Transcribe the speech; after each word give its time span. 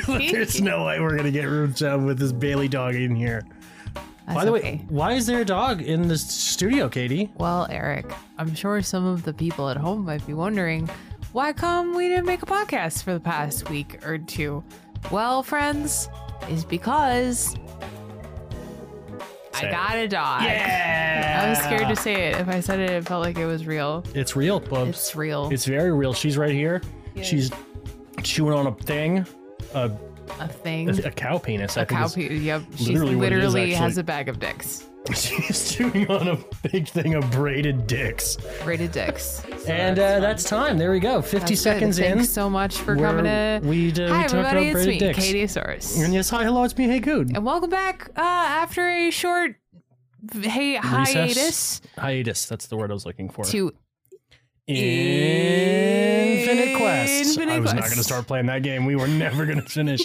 There's 0.06 0.60
no 0.60 0.84
way 0.84 1.00
we're 1.00 1.16
gonna 1.16 1.30
get 1.30 1.44
room 1.44 1.72
to 1.74 1.98
with 1.98 2.18
this 2.18 2.32
Bailey 2.32 2.68
dog 2.68 2.94
in 2.94 3.14
here. 3.14 3.42
That's 4.26 4.34
By 4.34 4.44
the 4.44 4.52
way, 4.52 4.84
why 4.88 5.12
is 5.12 5.26
there 5.26 5.40
a 5.40 5.44
dog 5.44 5.80
in 5.80 6.06
the 6.06 6.18
studio, 6.18 6.88
Katie? 6.88 7.30
Well, 7.38 7.66
Eric, 7.70 8.12
I'm 8.36 8.54
sure 8.54 8.82
some 8.82 9.06
of 9.06 9.22
the 9.22 9.32
people 9.32 9.70
at 9.70 9.78
home 9.78 10.04
might 10.04 10.26
be 10.26 10.34
wondering 10.34 10.88
why 11.32 11.52
come 11.52 11.94
we 11.94 12.08
didn't 12.08 12.26
make 12.26 12.42
a 12.42 12.46
podcast 12.46 13.02
for 13.02 13.14
the 13.14 13.20
past 13.20 13.70
week 13.70 14.04
or 14.06 14.18
two. 14.18 14.62
Well, 15.10 15.42
friends, 15.42 16.08
is 16.48 16.64
because 16.64 17.56
I 19.54 19.70
got 19.70 19.96
a 19.96 20.08
dog. 20.08 20.42
Yeah, 20.42 21.42
I 21.44 21.48
was 21.48 21.58
scared 21.58 21.88
to 21.88 21.96
say 21.96 22.28
it. 22.28 22.36
If 22.36 22.48
I 22.48 22.60
said 22.60 22.80
it, 22.80 22.90
it 22.90 23.06
felt 23.06 23.24
like 23.24 23.38
it 23.38 23.46
was 23.46 23.66
real. 23.66 24.04
It's 24.14 24.36
real, 24.36 24.60
Bubs. 24.60 24.90
It's 24.90 25.16
real. 25.16 25.48
It's 25.50 25.64
very 25.64 25.92
real. 25.92 26.12
She's 26.12 26.36
right 26.38 26.52
here. 26.52 26.80
She's 27.22 27.50
chewing 28.22 28.54
on 28.54 28.66
a 28.68 28.74
thing, 28.74 29.26
a, 29.74 29.90
a 30.40 30.48
thing. 30.48 30.88
a 31.04 31.10
cow 31.10 31.38
penis. 31.38 31.76
I 31.76 31.82
A 31.82 31.86
think 31.86 32.00
cow 32.00 32.08
penis. 32.08 32.28
pe- 32.28 32.36
Yep. 32.36 32.62
She 32.76 32.84
literally 32.92 33.16
what 33.16 33.22
literally 33.32 33.72
has 33.74 33.98
a 33.98 34.02
bag 34.02 34.28
of 34.28 34.38
dicks. 34.38 34.84
She's 35.14 35.72
chewing 35.74 36.10
on 36.10 36.28
a 36.28 36.38
big 36.68 36.86
thing 36.86 37.14
of 37.14 37.30
braided 37.30 37.86
dicks. 37.86 38.36
Rated 38.64 38.92
dicks. 38.92 39.42
So 39.64 39.72
and 39.72 39.98
uh, 39.98 40.20
that's 40.20 40.44
time. 40.44 40.76
There 40.76 40.90
we 40.90 41.00
go. 41.00 41.22
50 41.22 41.38
that's 41.38 41.50
good. 41.50 41.56
seconds 41.56 41.98
in. 41.98 42.16
Thanks 42.18 42.30
so 42.30 42.50
much 42.50 42.76
for 42.76 42.94
We're- 42.94 43.08
coming 43.08 43.24
to. 43.24 43.60
we, 43.64 43.90
uh, 43.92 44.08
Hi, 44.08 44.22
we 44.22 44.28
talked 44.28 44.34
everybody. 44.34 44.40
about 44.44 44.56
It's 44.56 44.74
me, 44.74 44.98
braided 44.98 44.98
dicks. 45.14 45.18
Katie 45.18 45.46
Source. 45.46 45.98
And 45.98 46.12
yes, 46.12 46.28
hi, 46.28 46.44
hello, 46.44 46.62
it's 46.64 46.76
me, 46.76 46.86
Hey 46.88 47.00
Good. 47.00 47.34
And 47.34 47.44
welcome 47.44 47.70
back 47.70 48.10
uh, 48.16 48.20
after 48.20 48.86
a 48.86 49.10
short 49.10 49.56
hey, 50.32 50.74
hiatus 50.76 51.80
Hiatus, 51.96 52.46
that's 52.46 52.66
the 52.66 52.76
word 52.76 52.90
I 52.90 52.94
was 52.94 53.06
looking 53.06 53.30
for. 53.30 53.44
to 53.46 53.72
Infinite 54.68 56.76
Quest. 56.76 57.12
Infinite 57.12 57.52
I 57.52 57.58
was 57.58 57.72
not 57.72 57.84
going 57.84 57.96
to 57.96 58.04
start 58.04 58.26
playing 58.26 58.46
that 58.46 58.62
game. 58.62 58.84
We 58.84 58.96
were 58.96 59.08
never 59.26 59.46
going 59.46 59.62
to 59.62 59.68
finish. 59.68 60.00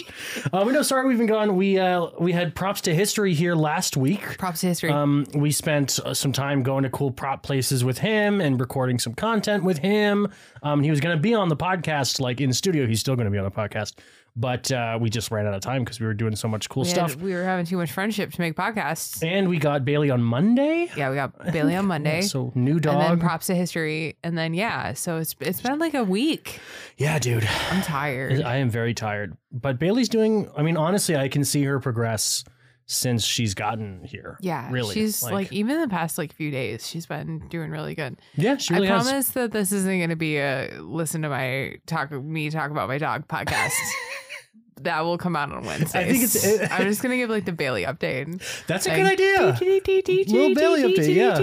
uh, 0.52 0.64
we 0.66 0.72
know. 0.72 0.82
Sorry, 0.82 1.06
we've 1.06 1.18
been 1.18 1.26
gone. 1.26 1.56
We 1.56 1.78
uh, 1.78 2.08
we 2.18 2.32
had 2.32 2.54
props 2.54 2.80
to 2.82 2.94
history 2.94 3.34
here 3.34 3.54
last 3.54 3.96
week. 3.96 4.38
props 4.38 4.62
to 4.62 4.68
history. 4.68 4.90
Um, 4.90 5.26
we 5.34 5.52
spent 5.52 5.98
uh, 6.00 6.14
some 6.14 6.32
time 6.32 6.62
going 6.62 6.84
to 6.84 6.90
cool 6.90 7.10
prop 7.10 7.42
places 7.42 7.84
with 7.84 7.98
him 7.98 8.40
and 8.40 8.58
recording 8.58 8.98
some 8.98 9.14
content 9.14 9.64
with 9.64 9.78
him. 9.78 10.28
Um, 10.62 10.82
he 10.82 10.90
was 10.90 11.00
going 11.00 11.16
to 11.16 11.20
be 11.20 11.34
on 11.34 11.48
the 11.48 11.56
podcast, 11.56 12.20
like 12.20 12.40
in 12.40 12.52
studio. 12.52 12.86
He's 12.86 13.00
still 13.00 13.16
going 13.16 13.26
to 13.26 13.30
be 13.30 13.38
on 13.38 13.44
the 13.44 13.50
podcast, 13.50 13.94
but 14.36 14.70
uh, 14.72 14.98
we 15.00 15.08
just 15.10 15.30
ran 15.30 15.46
out 15.46 15.54
of 15.54 15.60
time 15.60 15.84
because 15.84 16.00
we 16.00 16.06
were 16.06 16.14
doing 16.14 16.34
so 16.34 16.48
much 16.48 16.68
cool 16.68 16.84
stuff. 16.84 17.14
we 17.16 17.32
were 17.34 17.44
having 17.44 17.64
too 17.66 17.76
much 17.76 17.92
friendship 17.92 18.32
to 18.32 18.40
make 18.40 18.56
podcasts. 18.56 19.22
and 19.22 19.48
we 19.48 19.58
got 19.58 19.84
Bailey 19.84 20.10
on 20.10 20.22
Monday. 20.22 20.90
Yeah, 20.96 21.10
we 21.10 21.16
got 21.16 21.52
Bailey 21.52 21.76
on 21.76 21.86
Monday. 21.94 22.22
So 22.22 22.50
new 22.54 22.80
dog. 22.80 22.94
and 22.94 23.02
then 23.02 23.20
props 23.20 23.46
to 23.46 23.54
history, 23.54 24.16
and 24.24 24.36
then 24.36 24.54
yeah, 24.54 24.92
so 24.94 25.18
it's 25.18 25.36
it's 25.40 25.60
been 25.60 25.78
like 25.78 25.94
a 25.94 26.04
week. 26.04 26.58
yeah, 26.96 27.18
dude. 27.18 27.48
I'm 27.70 27.82
tired. 27.82 28.42
I 28.42 28.56
am 28.56 28.70
very 28.70 28.94
tired. 28.94 29.36
But 29.52 29.78
Bailey's 29.78 30.08
doing, 30.08 30.50
I 30.56 30.62
mean, 30.62 30.76
honestly, 30.76 31.14
I 31.16 31.28
can 31.28 31.44
see 31.44 31.62
her 31.64 31.78
progress 31.78 32.42
since 32.86 33.24
she's 33.24 33.54
gotten 33.54 34.04
here. 34.04 34.36
Yeah, 34.42 34.68
Really. 34.70 34.92
She's 34.94 35.22
like, 35.22 35.50
even 35.52 35.80
the 35.80 35.88
past 35.88 36.18
like 36.18 36.34
few 36.34 36.50
days, 36.50 36.86
she's 36.86 37.06
been 37.06 37.46
doing 37.48 37.70
really 37.70 37.94
good. 37.94 38.18
yeah, 38.34 38.56
she 38.58 38.74
really 38.74 38.88
I 38.88 38.94
has. 38.96 39.04
promise 39.06 39.28
that 39.30 39.52
this 39.52 39.72
isn't 39.72 39.98
going 39.98 40.10
to 40.10 40.16
be 40.16 40.36
a 40.38 40.70
listen 40.80 41.22
to 41.22 41.28
my 41.30 41.76
talk 41.86 42.10
me 42.10 42.50
talk 42.50 42.70
about 42.70 42.88
my 42.88 42.98
dog 42.98 43.26
podcast. 43.28 43.72
that 44.82 45.00
will 45.02 45.16
come 45.18 45.36
out 45.36 45.52
on 45.52 45.64
Wednesday. 45.64 46.00
I 46.00 46.04
think 46.10 46.24
it's- 46.24 46.44
uh, 46.44 46.68
I'm 46.72 46.86
just 46.88 47.02
going 47.02 47.10
to 47.12 47.16
give 47.16 47.30
like 47.30 47.44
the 47.44 47.52
Bailey 47.52 47.84
update. 47.84 48.40
That's 48.66 48.86
a 48.86 48.90
good 48.90 49.06
idea. 49.12 49.56
Little 50.32 50.54
Bailey 50.54 50.82
update, 50.94 51.14
yeah. 51.14 51.34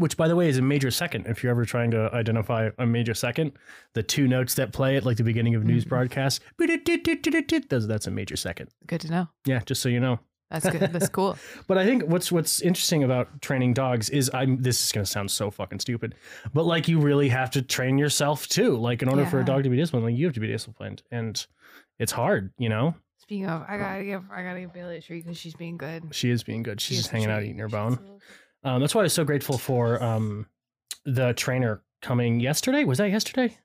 Which, 0.00 0.16
by 0.16 0.28
the 0.28 0.36
way, 0.36 0.48
is 0.48 0.58
a 0.58 0.62
major 0.62 0.90
second. 0.90 1.26
If 1.26 1.42
you're 1.42 1.50
ever 1.50 1.64
trying 1.64 1.90
to 1.92 2.10
identify 2.12 2.70
a 2.78 2.86
major 2.86 3.14
second, 3.14 3.52
the 3.94 4.02
two 4.02 4.28
notes 4.28 4.54
that 4.54 4.72
play 4.72 4.96
at 4.96 5.04
like 5.06 5.16
the 5.16 5.24
beginning 5.24 5.54
of 5.54 5.64
news 5.64 5.84
broadcasts, 5.84 6.40
those- 7.68 7.86
that's 7.88 8.06
a 8.06 8.10
major 8.10 8.36
second. 8.36 8.68
Good 8.86 9.00
to 9.02 9.10
know. 9.10 9.28
Yeah, 9.46 9.60
just 9.64 9.80
so 9.82 9.88
you 9.88 10.00
know. 10.00 10.20
That's 10.50 10.68
good. 10.68 10.92
That's 10.92 11.08
cool. 11.10 11.36
But 11.66 11.78
I 11.78 11.84
think 11.84 12.04
what's 12.04 12.30
what's 12.30 12.60
interesting 12.60 13.02
about 13.04 13.40
training 13.42 13.74
dogs 13.74 14.08
is 14.10 14.30
I'm 14.32 14.62
this 14.62 14.84
is 14.84 14.92
gonna 14.92 15.06
sound 15.06 15.30
so 15.30 15.50
fucking 15.50 15.80
stupid, 15.80 16.14
but 16.54 16.64
like 16.64 16.88
you 16.88 17.00
really 17.00 17.28
have 17.28 17.50
to 17.52 17.62
train 17.62 17.98
yourself 17.98 18.46
too. 18.48 18.76
Like 18.76 19.02
in 19.02 19.08
order 19.08 19.26
for 19.26 19.40
a 19.40 19.44
dog 19.44 19.64
to 19.64 19.70
be 19.70 19.76
disciplined, 19.76 20.06
like 20.06 20.16
you 20.16 20.26
have 20.26 20.34
to 20.34 20.40
be 20.40 20.46
disciplined, 20.46 21.02
and 21.10 21.44
it's 21.98 22.12
hard. 22.12 22.52
You 22.58 22.68
know, 22.68 22.94
Speaking 23.18 23.46
of, 23.48 23.64
I 23.68 23.76
gotta 23.76 24.04
give 24.04 24.22
I 24.30 24.42
gotta 24.44 24.60
give 24.60 24.72
Bailey 24.72 24.98
a 24.98 25.02
treat 25.02 25.24
because 25.24 25.36
she's 25.36 25.54
being 25.54 25.76
good. 25.76 26.04
she 26.12 26.30
is 26.30 26.42
being 26.44 26.62
good. 26.62 26.80
She's 26.80 26.96
She 26.98 27.02
just 27.02 27.10
hanging 27.10 27.30
out 27.30 27.42
eating 27.42 27.58
her 27.58 27.68
bone. 27.68 27.98
Um, 28.62 28.80
that's 28.80 28.94
why 28.94 29.00
I 29.00 29.04
was 29.04 29.12
so 29.12 29.24
grateful 29.24 29.58
for 29.58 30.02
um, 30.02 30.46
the 31.04 31.32
trainer 31.34 31.82
coming 32.02 32.40
yesterday. 32.40 32.84
Was 32.84 32.98
that 32.98 33.10
yesterday? 33.10 33.56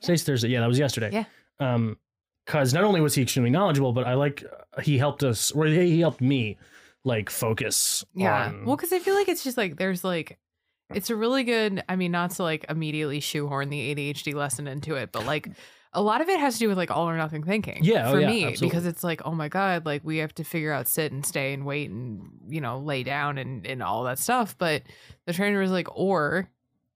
Today's 0.00 0.22
Thursday. 0.22 0.48
Yeah, 0.48 0.60
that 0.60 0.68
was 0.68 0.78
yesterday. 0.78 1.10
Yeah. 1.12 1.24
Um, 1.60 1.98
because 2.48 2.72
not 2.72 2.82
only 2.84 3.02
was 3.02 3.14
he 3.14 3.20
extremely 3.22 3.50
knowledgeable, 3.50 3.92
but 3.92 4.06
I 4.06 4.14
like 4.14 4.42
uh, 4.76 4.80
he 4.80 4.96
helped 4.96 5.22
us, 5.22 5.52
or 5.52 5.66
he 5.66 5.90
he 5.90 6.00
helped 6.00 6.22
me, 6.22 6.56
like 7.04 7.28
focus. 7.28 8.04
Yeah. 8.14 8.46
on- 8.46 8.64
Well, 8.64 8.74
because 8.76 8.90
I 8.92 9.00
feel 9.00 9.14
like 9.14 9.28
it's 9.28 9.44
just 9.44 9.58
like 9.58 9.76
there's 9.76 10.02
like 10.02 10.38
it's 10.94 11.10
a 11.10 11.16
really 11.16 11.44
good. 11.44 11.84
I 11.90 11.96
mean, 11.96 12.10
not 12.10 12.30
to 12.32 12.42
like 12.42 12.64
immediately 12.70 13.20
shoehorn 13.20 13.68
the 13.68 13.94
ADHD 13.94 14.32
lesson 14.34 14.66
into 14.66 14.94
it, 14.94 15.12
but 15.12 15.26
like 15.26 15.50
a 15.92 16.00
lot 16.00 16.22
of 16.22 16.30
it 16.30 16.40
has 16.40 16.54
to 16.54 16.60
do 16.60 16.68
with 16.68 16.78
like 16.78 16.90
all 16.90 17.06
or 17.06 17.18
nothing 17.18 17.42
thinking. 17.42 17.80
Yeah, 17.84 18.08
oh 18.08 18.12
for 18.12 18.20
yeah, 18.20 18.26
me 18.28 18.44
absolutely. 18.46 18.68
because 18.68 18.86
it's 18.86 19.04
like 19.04 19.20
oh 19.26 19.32
my 19.32 19.48
god, 19.48 19.84
like 19.84 20.02
we 20.02 20.16
have 20.18 20.34
to 20.36 20.44
figure 20.44 20.72
out 20.72 20.88
sit 20.88 21.12
and 21.12 21.26
stay 21.26 21.52
and 21.52 21.66
wait 21.66 21.90
and 21.90 22.30
you 22.48 22.62
know 22.62 22.78
lay 22.78 23.02
down 23.02 23.36
and 23.36 23.66
and 23.66 23.82
all 23.82 24.04
that 24.04 24.18
stuff. 24.18 24.56
But 24.56 24.84
the 25.26 25.34
trainer 25.34 25.60
was 25.60 25.70
like, 25.70 25.88
or 25.94 26.48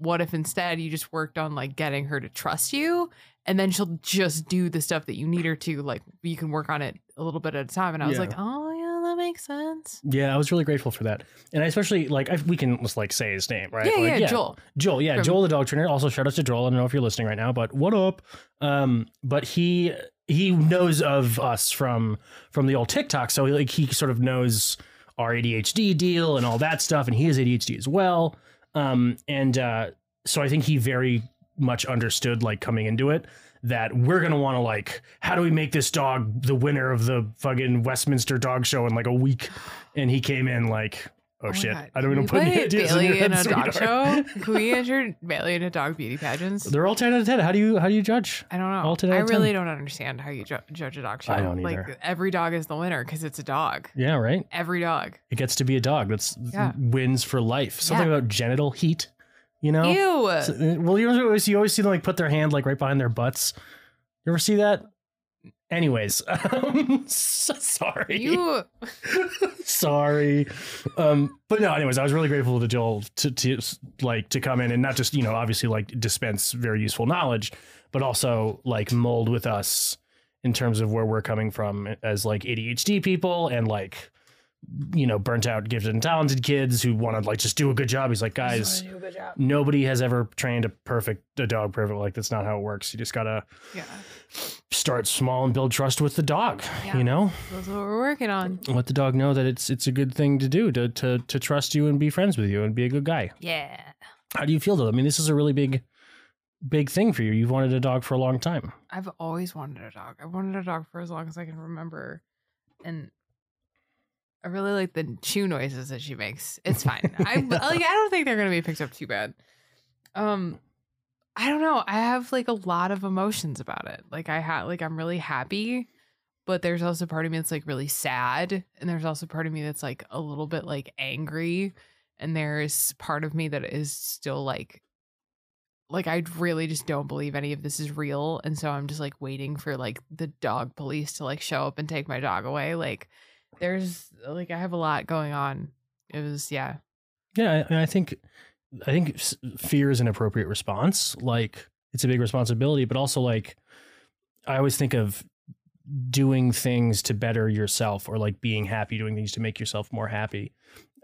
what 0.03 0.21
if 0.21 0.35
instead 0.35 0.81
you 0.81 0.91
just 0.91 1.13
worked 1.13 1.39
on 1.39 1.55
like 1.55 1.77
getting 1.77 2.05
her 2.07 2.21
to 2.21 2.29
trust 2.29 2.73
you 2.73 3.11
and 3.47 3.59
then 3.59 3.71
she'll 3.71 3.99
just 4.03 4.49
do 4.49 4.69
the 4.69 4.81
stuff 4.81 5.07
that 5.07 5.17
you 5.17 5.27
need 5.27 5.45
her 5.45 5.57
to 5.57 5.83
like 5.83 6.03
you 6.23 6.37
can 6.37 6.51
work 6.51 6.69
on 6.69 6.81
it 6.83 6.97
a 7.17 7.23
little 7.23 7.41
bit 7.41 7.55
at 7.55 7.71
a 7.71 7.75
time 7.75 7.95
and 7.95 8.03
i 8.03 8.07
was 8.07 8.15
Yeah. 8.17 8.21
like 8.21 8.35
oh 8.39 8.71
yeah 8.73 9.09
that 9.09 9.17
makes 9.17 9.45
sense 9.45 10.01
Yeah, 10.05 10.33
I 10.33 10.37
was 10.37 10.53
really 10.53 10.63
grateful 10.65 10.91
for 10.93 11.03
that, 11.05 11.25
and 11.53 11.63
I 11.63 11.67
especially 11.67 12.07
like 12.09 12.31
I, 12.31 12.37
we 12.47 12.57
can 12.57 12.81
just 12.83 12.97
like 12.97 13.13
say 13.13 13.33
his 13.33 13.51
name, 13.51 13.69
right? 13.73 13.87
yeah, 13.87 14.11
Like, 14.13 14.21
yeah 14.21 14.27
joel 14.29 14.59
Joel, 14.79 15.03
yeah, 15.03 15.15
From- 15.17 15.25
Joel 15.25 15.43
the 15.43 15.49
dog 15.49 15.67
trainer. 15.67 15.89
Also, 15.89 16.09
shout 16.09 16.27
out 16.27 16.35
to 16.35 16.43
Joel. 16.45 16.67
I 16.67 16.71
don't 16.71 16.79
know 16.79 16.85
if 16.87 16.93
you're 16.93 17.03
listening 17.03 17.27
right 17.27 17.37
now, 17.37 17.53
but 17.53 17.75
what 17.75 17.95
up? 17.95 18.23
Um, 18.61 19.07
but 19.25 19.45
he 19.45 19.93
he 20.29 20.53
knows 20.53 21.03
of 21.03 21.39
us 21.41 21.71
from 21.73 22.17
from 22.53 22.67
the 22.69 22.75
old 22.77 22.89
TikTok, 22.89 23.31
so 23.33 23.45
like 23.45 23.71
he 23.71 23.87
sort 23.89 24.11
of 24.13 24.21
knows 24.21 24.77
our 25.19 25.33
ADHD 25.35 25.97
deal 25.97 26.37
and 26.37 26.47
all 26.47 26.59
that 26.59 26.81
stuff, 26.81 27.07
and 27.09 27.15
he 27.17 27.25
has 27.25 27.39
ADHD 27.39 27.77
as 27.77 27.87
well. 27.89 28.37
Um, 28.75 29.17
and 29.29 29.57
uh, 29.59 29.91
so 30.25 30.43
I 30.43 30.49
think 30.49 30.65
he 30.65 30.79
very 30.79 31.23
much 31.59 31.85
understood 31.85 32.43
like 32.43 32.61
coming 32.61 32.87
into 32.87 33.11
it 33.11 33.27
that 33.65 33.97
we're 33.97 34.21
gonna 34.21 34.39
want 34.39 34.57
to 34.57 34.61
like 34.61 35.03
how 35.21 35.37
do 35.37 35.43
we 35.43 35.51
make 35.51 35.71
this 35.71 35.91
dog 35.91 36.43
the 36.43 36.55
winner 36.55 36.91
of 36.91 37.07
the 37.07 37.31
fucking 37.37 37.85
Westminster 37.85 38.39
Dog 38.39 38.67
Show 38.67 38.87
in 38.87 38.95
like 38.95 39.07
a 39.07 39.13
week? 39.13 39.51
And 39.95 40.11
he 40.11 40.21
came 40.21 40.49
in 40.49 40.69
like. 40.69 41.07
Oh, 41.43 41.49
my 41.49 41.53
shit! 41.53 41.73
God. 41.73 41.91
I 41.95 42.01
don't 42.01 42.13
even 42.13 42.27
put 42.27 42.43
any 42.43 42.63
ideas 42.63 42.93
in, 42.93 42.99
Bailey 42.99 43.07
your 43.09 43.25
in, 43.25 43.33
head, 43.33 43.47
a 43.47 43.51
dog 43.51 43.73
sweetheart. 43.73 44.27
show. 44.29 44.41
Can 44.43 44.55
we 44.55 44.73
enter 44.73 45.17
Bailey 45.27 45.55
into 45.57 45.71
dog 45.71 45.97
beauty 45.97 46.17
pageants? 46.17 46.65
They're 46.65 46.87
all 46.87 46.95
ten 46.95 47.13
out 47.13 47.21
of 47.21 47.27
ten. 47.27 47.41
How 47.41 47.51
do 47.53 47.59
you 47.59 47.79
how 47.79 47.89
do 47.89 47.95
you 47.95 48.03
judge? 48.03 48.45
I 48.51 48.59
don't 48.59 48.71
know. 48.71 48.83
all 48.83 48.97
10 48.97 49.11
out 49.11 49.17
I 49.17 49.21
of 49.21 49.27
10. 49.29 49.37
really 49.37 49.53
don't 49.53 49.69
understand 49.69 50.21
how 50.21 50.31
you 50.31 50.45
ju- 50.45 50.59
judge 50.73 50.97
a 50.99 51.03
dog 51.03 51.23
show. 51.23 51.33
I 51.33 51.41
don't 51.41 51.59
either. 51.67 51.85
Like 51.89 51.99
every 52.03 52.31
dog 52.31 52.55
is 52.55 52.67
the 52.67 52.77
winner 52.77 53.05
because 53.05 53.25
it's 53.25 53.39
a 53.39 53.43
dog. 53.43 53.89
Yeah, 53.97 54.15
right. 54.17 54.47
Every 54.53 54.81
dog. 54.81 55.19
It 55.31 55.37
gets 55.37 55.57
to 55.57 55.65
be 55.65 55.77
a 55.77 55.81
dog. 55.81 56.09
That's 56.09 56.37
Yeah. 56.53 56.73
wins 56.79 57.25
for 57.25 57.41
life. 57.41 57.81
Something 57.81 58.09
Yeah. 58.09 58.15
about 58.19 58.29
genital 58.29 58.71
heat. 58.71 59.09
You 59.61 59.73
know. 59.73 59.91
Ew. 59.91 60.43
So- 60.43 60.53
uh, 60.55 60.81
well, 60.81 60.99
you 60.99 61.09
always 61.11 61.49
you 61.49 61.57
always 61.57 61.73
see 61.73 61.83
them 61.83 61.91
like 61.91 62.03
put 62.03 62.17
their 62.17 62.29
hand 62.29 62.53
like 62.53 62.67
right 62.67 62.79
behind 62.79 63.01
their 63.01 63.09
butts. 63.09 63.55
You 64.25 64.33
ever 64.33 64.39
see 64.39 64.57
that? 64.57 64.85
Anyways, 65.73 66.23
um, 66.29 67.05
so 67.09 67.55
sorry. 67.55 68.21
you. 68.21 68.63
sorry 69.65 70.47
um 70.97 71.39
but 71.49 71.61
no 71.61 71.73
anyways 71.73 71.97
i 71.97 72.03
was 72.03 72.13
really 72.13 72.29
grateful 72.29 72.61
to 72.61 72.69
joel 72.69 73.03
to, 73.17 73.31
to 73.31 73.59
like 74.03 74.29
to 74.29 74.41
come 74.41 74.61
in 74.61 74.71
and 74.73 74.83
not 74.83 74.97
just 74.97 75.15
you 75.15 75.23
know 75.23 75.35
obviously 75.35 75.69
like 75.69 75.99
dispense 76.01 76.53
very 76.53 76.81
useful 76.81 77.07
knowledge 77.07 77.53
but 77.91 78.03
also 78.03 78.61
like 78.65 78.93
mold 78.93 79.29
with 79.29 79.47
us 79.47 79.97
in 80.45 80.53
terms 80.53 80.81
of 80.81 80.93
where 80.93 81.07
we're 81.07 81.23
coming 81.23 81.51
from 81.51 81.89
as 82.03 82.25
like 82.27 82.43
adhd 82.43 83.03
people 83.03 83.49
and 83.49 83.67
like 83.69 84.11
you 84.95 85.07
know 85.07 85.19
burnt 85.19 85.47
out 85.47 85.69
gifted 85.69 85.93
and 85.93 86.03
talented 86.03 86.43
kids 86.43 86.83
who 86.83 86.95
want 86.95 87.21
to 87.21 87.29
like 87.29 87.39
just 87.39 87.57
do 87.57 87.71
a 87.71 87.75
good 87.75 87.89
job 87.89 88.11
he's 88.11 88.23
like 88.23 88.33
guys 88.35 88.85
nobody 89.37 89.85
has 89.85 90.01
ever 90.01 90.31
trained 90.37 90.65
a 90.65 90.69
perfect 90.69 91.23
a 91.41 91.47
dog 91.47 91.73
perfect 91.73 91.99
like 91.99 92.15
that's 92.15 92.31
not 92.31 92.45
how 92.45 92.59
it 92.59 92.63
works 92.63 92.93
you 92.95 92.99
just 92.99 93.13
gotta 93.13 93.43
Yeah. 93.75 93.83
start 94.71 95.07
small 95.07 95.45
and 95.45 95.53
build 95.53 95.73
trust 95.73 96.01
with 96.01 96.15
the 96.17 96.23
dog 96.23 96.63
Yeah. 96.87 96.97
you 96.97 97.05
know 97.05 97.33
That's 97.53 97.67
what 97.67 97.77
we're 97.77 97.99
working 97.99 98.31
on. 98.31 98.61
let 98.69 98.87
the 98.87 98.93
dog 98.93 99.15
know 99.15 99.35
that 99.35 99.47
it's 99.47 99.69
it's 99.69 99.87
a 99.89 99.93
good 99.93 100.15
thing 100.15 100.39
to 100.39 100.49
do 100.49 100.71
to 100.73 100.89
to 100.89 101.19
to 101.19 101.39
trust 101.41 101.75
you 101.75 101.89
and 101.89 101.99
be 101.99 102.09
friends 102.09 102.39
with 102.39 102.49
you 102.49 102.63
and 102.63 102.75
be 102.75 102.85
a 102.85 102.89
good 102.89 103.05
guy. 103.05 103.31
Yeah. 103.41 103.81
How 104.37 104.45
do 104.45 104.53
you 104.53 104.61
feel 104.61 104.77
though? 104.77 104.89
I 104.89 104.93
mean, 104.93 105.05
this 105.05 105.19
is 105.19 105.29
a 105.29 105.35
really 105.35 105.53
big 105.53 105.83
big 106.67 106.89
thing 106.89 107.13
for 107.13 107.23
you. 107.25 107.33
You've 107.33 107.51
wanted 107.51 107.73
a 107.73 107.81
dog 107.81 108.05
for 108.05 108.15
a 108.15 108.19
long 108.19 108.39
time. 108.39 108.73
I've 108.91 109.09
always 109.19 109.55
wanted 109.55 109.83
a 109.83 109.91
dog. 109.91 110.17
I've 110.23 110.33
wanted 110.33 110.57
a 110.59 110.63
dog 110.63 110.87
for 110.93 111.01
as 111.01 111.11
long 111.11 111.27
as 111.29 111.37
I 111.37 111.45
can 111.45 111.57
remember. 111.59 112.23
And 112.85 113.11
I 114.45 114.49
really 114.49 114.73
like 114.73 114.93
the 114.93 115.17
chew 115.23 115.47
noises 115.47 115.91
that 115.91 116.01
she 116.01 116.15
makes. 116.15 116.59
It's 116.65 116.83
fine. 116.83 117.15
I 117.19 117.37
like 117.49 117.83
I 117.83 117.93
don't 117.93 118.11
think 118.11 118.27
they're 118.27 118.37
gonna 118.37 118.51
be 118.51 118.63
picked 118.63 118.81
up 118.81 118.93
too 118.93 119.07
bad. 119.07 119.35
Um 120.15 120.59
I 121.35 121.49
don't 121.49 121.63
know. 121.63 121.83
I 121.87 121.95
have 121.95 122.31
like 122.33 122.49
a 122.49 122.53
lot 122.53 122.91
of 122.91 123.05
emotions 123.05 123.61
about 123.61 123.89
it. 123.89 124.05
Like 124.11 124.29
I 124.29 124.41
have 124.41 124.67
like 124.67 124.83
I'm 124.83 124.97
really 124.99 125.19
happy, 125.19 125.89
but 126.47 126.63
there's 126.63 126.83
also 126.83 127.07
part 127.07 127.25
of 127.25 127.33
me 127.33 127.39
that's 127.39 127.51
like 127.51 127.67
really 127.67 127.89
sad, 127.89 128.65
and 128.81 128.89
there's 128.91 129.05
also 129.05 129.27
part 129.27 129.47
of 129.47 129.53
me 129.53 129.63
that's 129.63 129.83
like 129.83 130.05
a 130.11 130.21
little 130.21 130.47
bit 130.47 130.65
like 130.65 130.93
angry, 130.99 131.73
and 132.19 132.37
there's 132.37 132.93
part 132.95 133.25
of 133.25 133.35
me 133.35 133.49
that 133.49 133.65
is 133.65 133.93
still 133.93 134.45
like 134.45 134.83
like 135.89 136.07
I 136.07 136.23
really 136.39 136.67
just 136.67 136.87
don't 136.87 137.07
believe 137.07 137.35
any 137.35 137.53
of 137.53 137.63
this 137.63 137.81
is 137.81 137.97
real, 137.97 138.41
and 138.45 138.59
so 138.59 138.71
I'm 138.71 138.87
just 138.87 139.01
like 139.01 139.15
waiting 139.21 139.57
for 139.57 139.77
like 139.77 140.01
the 140.11 140.27
dog 140.27 140.75
police 140.77 141.15
to 141.15 141.25
like 141.25 141.41
show 141.41 141.67
up 141.67 141.79
and 141.79 141.89
take 141.89 142.09
my 142.09 142.21
dog 142.21 142.45
away. 142.45 142.75
Like 142.75 143.09
there's 143.61 144.09
like 144.27 144.51
I 144.51 144.59
have 144.59 144.73
a 144.73 144.77
lot 144.77 145.07
going 145.07 145.33
on. 145.33 145.69
It 146.11 146.21
was 146.21 146.51
yeah. 146.51 146.77
Yeah, 147.37 147.65
I, 147.71 147.83
I 147.83 147.87
think 147.87 148.15
I 148.87 148.91
think 148.91 149.19
fear 149.59 149.91
is 149.91 150.01
an 150.01 150.09
appropriate 150.09 150.49
response. 150.49 151.17
Like 151.17 151.67
it's 151.93 152.05
a 152.05 152.09
big 152.09 152.21
responsibility, 152.21 152.85
but 152.85 152.97
also 152.97 153.21
like 153.21 153.57
I 154.47 154.57
always 154.57 154.77
think 154.77 154.95
of 154.95 155.25
doing 156.11 156.53
things 156.53 157.03
to 157.03 157.15
better 157.15 157.49
yourself 157.49 158.09
or 158.09 158.19
like 158.19 158.41
being 158.41 158.65
happy, 158.67 158.99
doing 158.99 159.15
things 159.15 159.33
to 159.33 159.41
make 159.41 159.59
yourself 159.59 159.93
more 159.93 160.09
happy. 160.09 160.53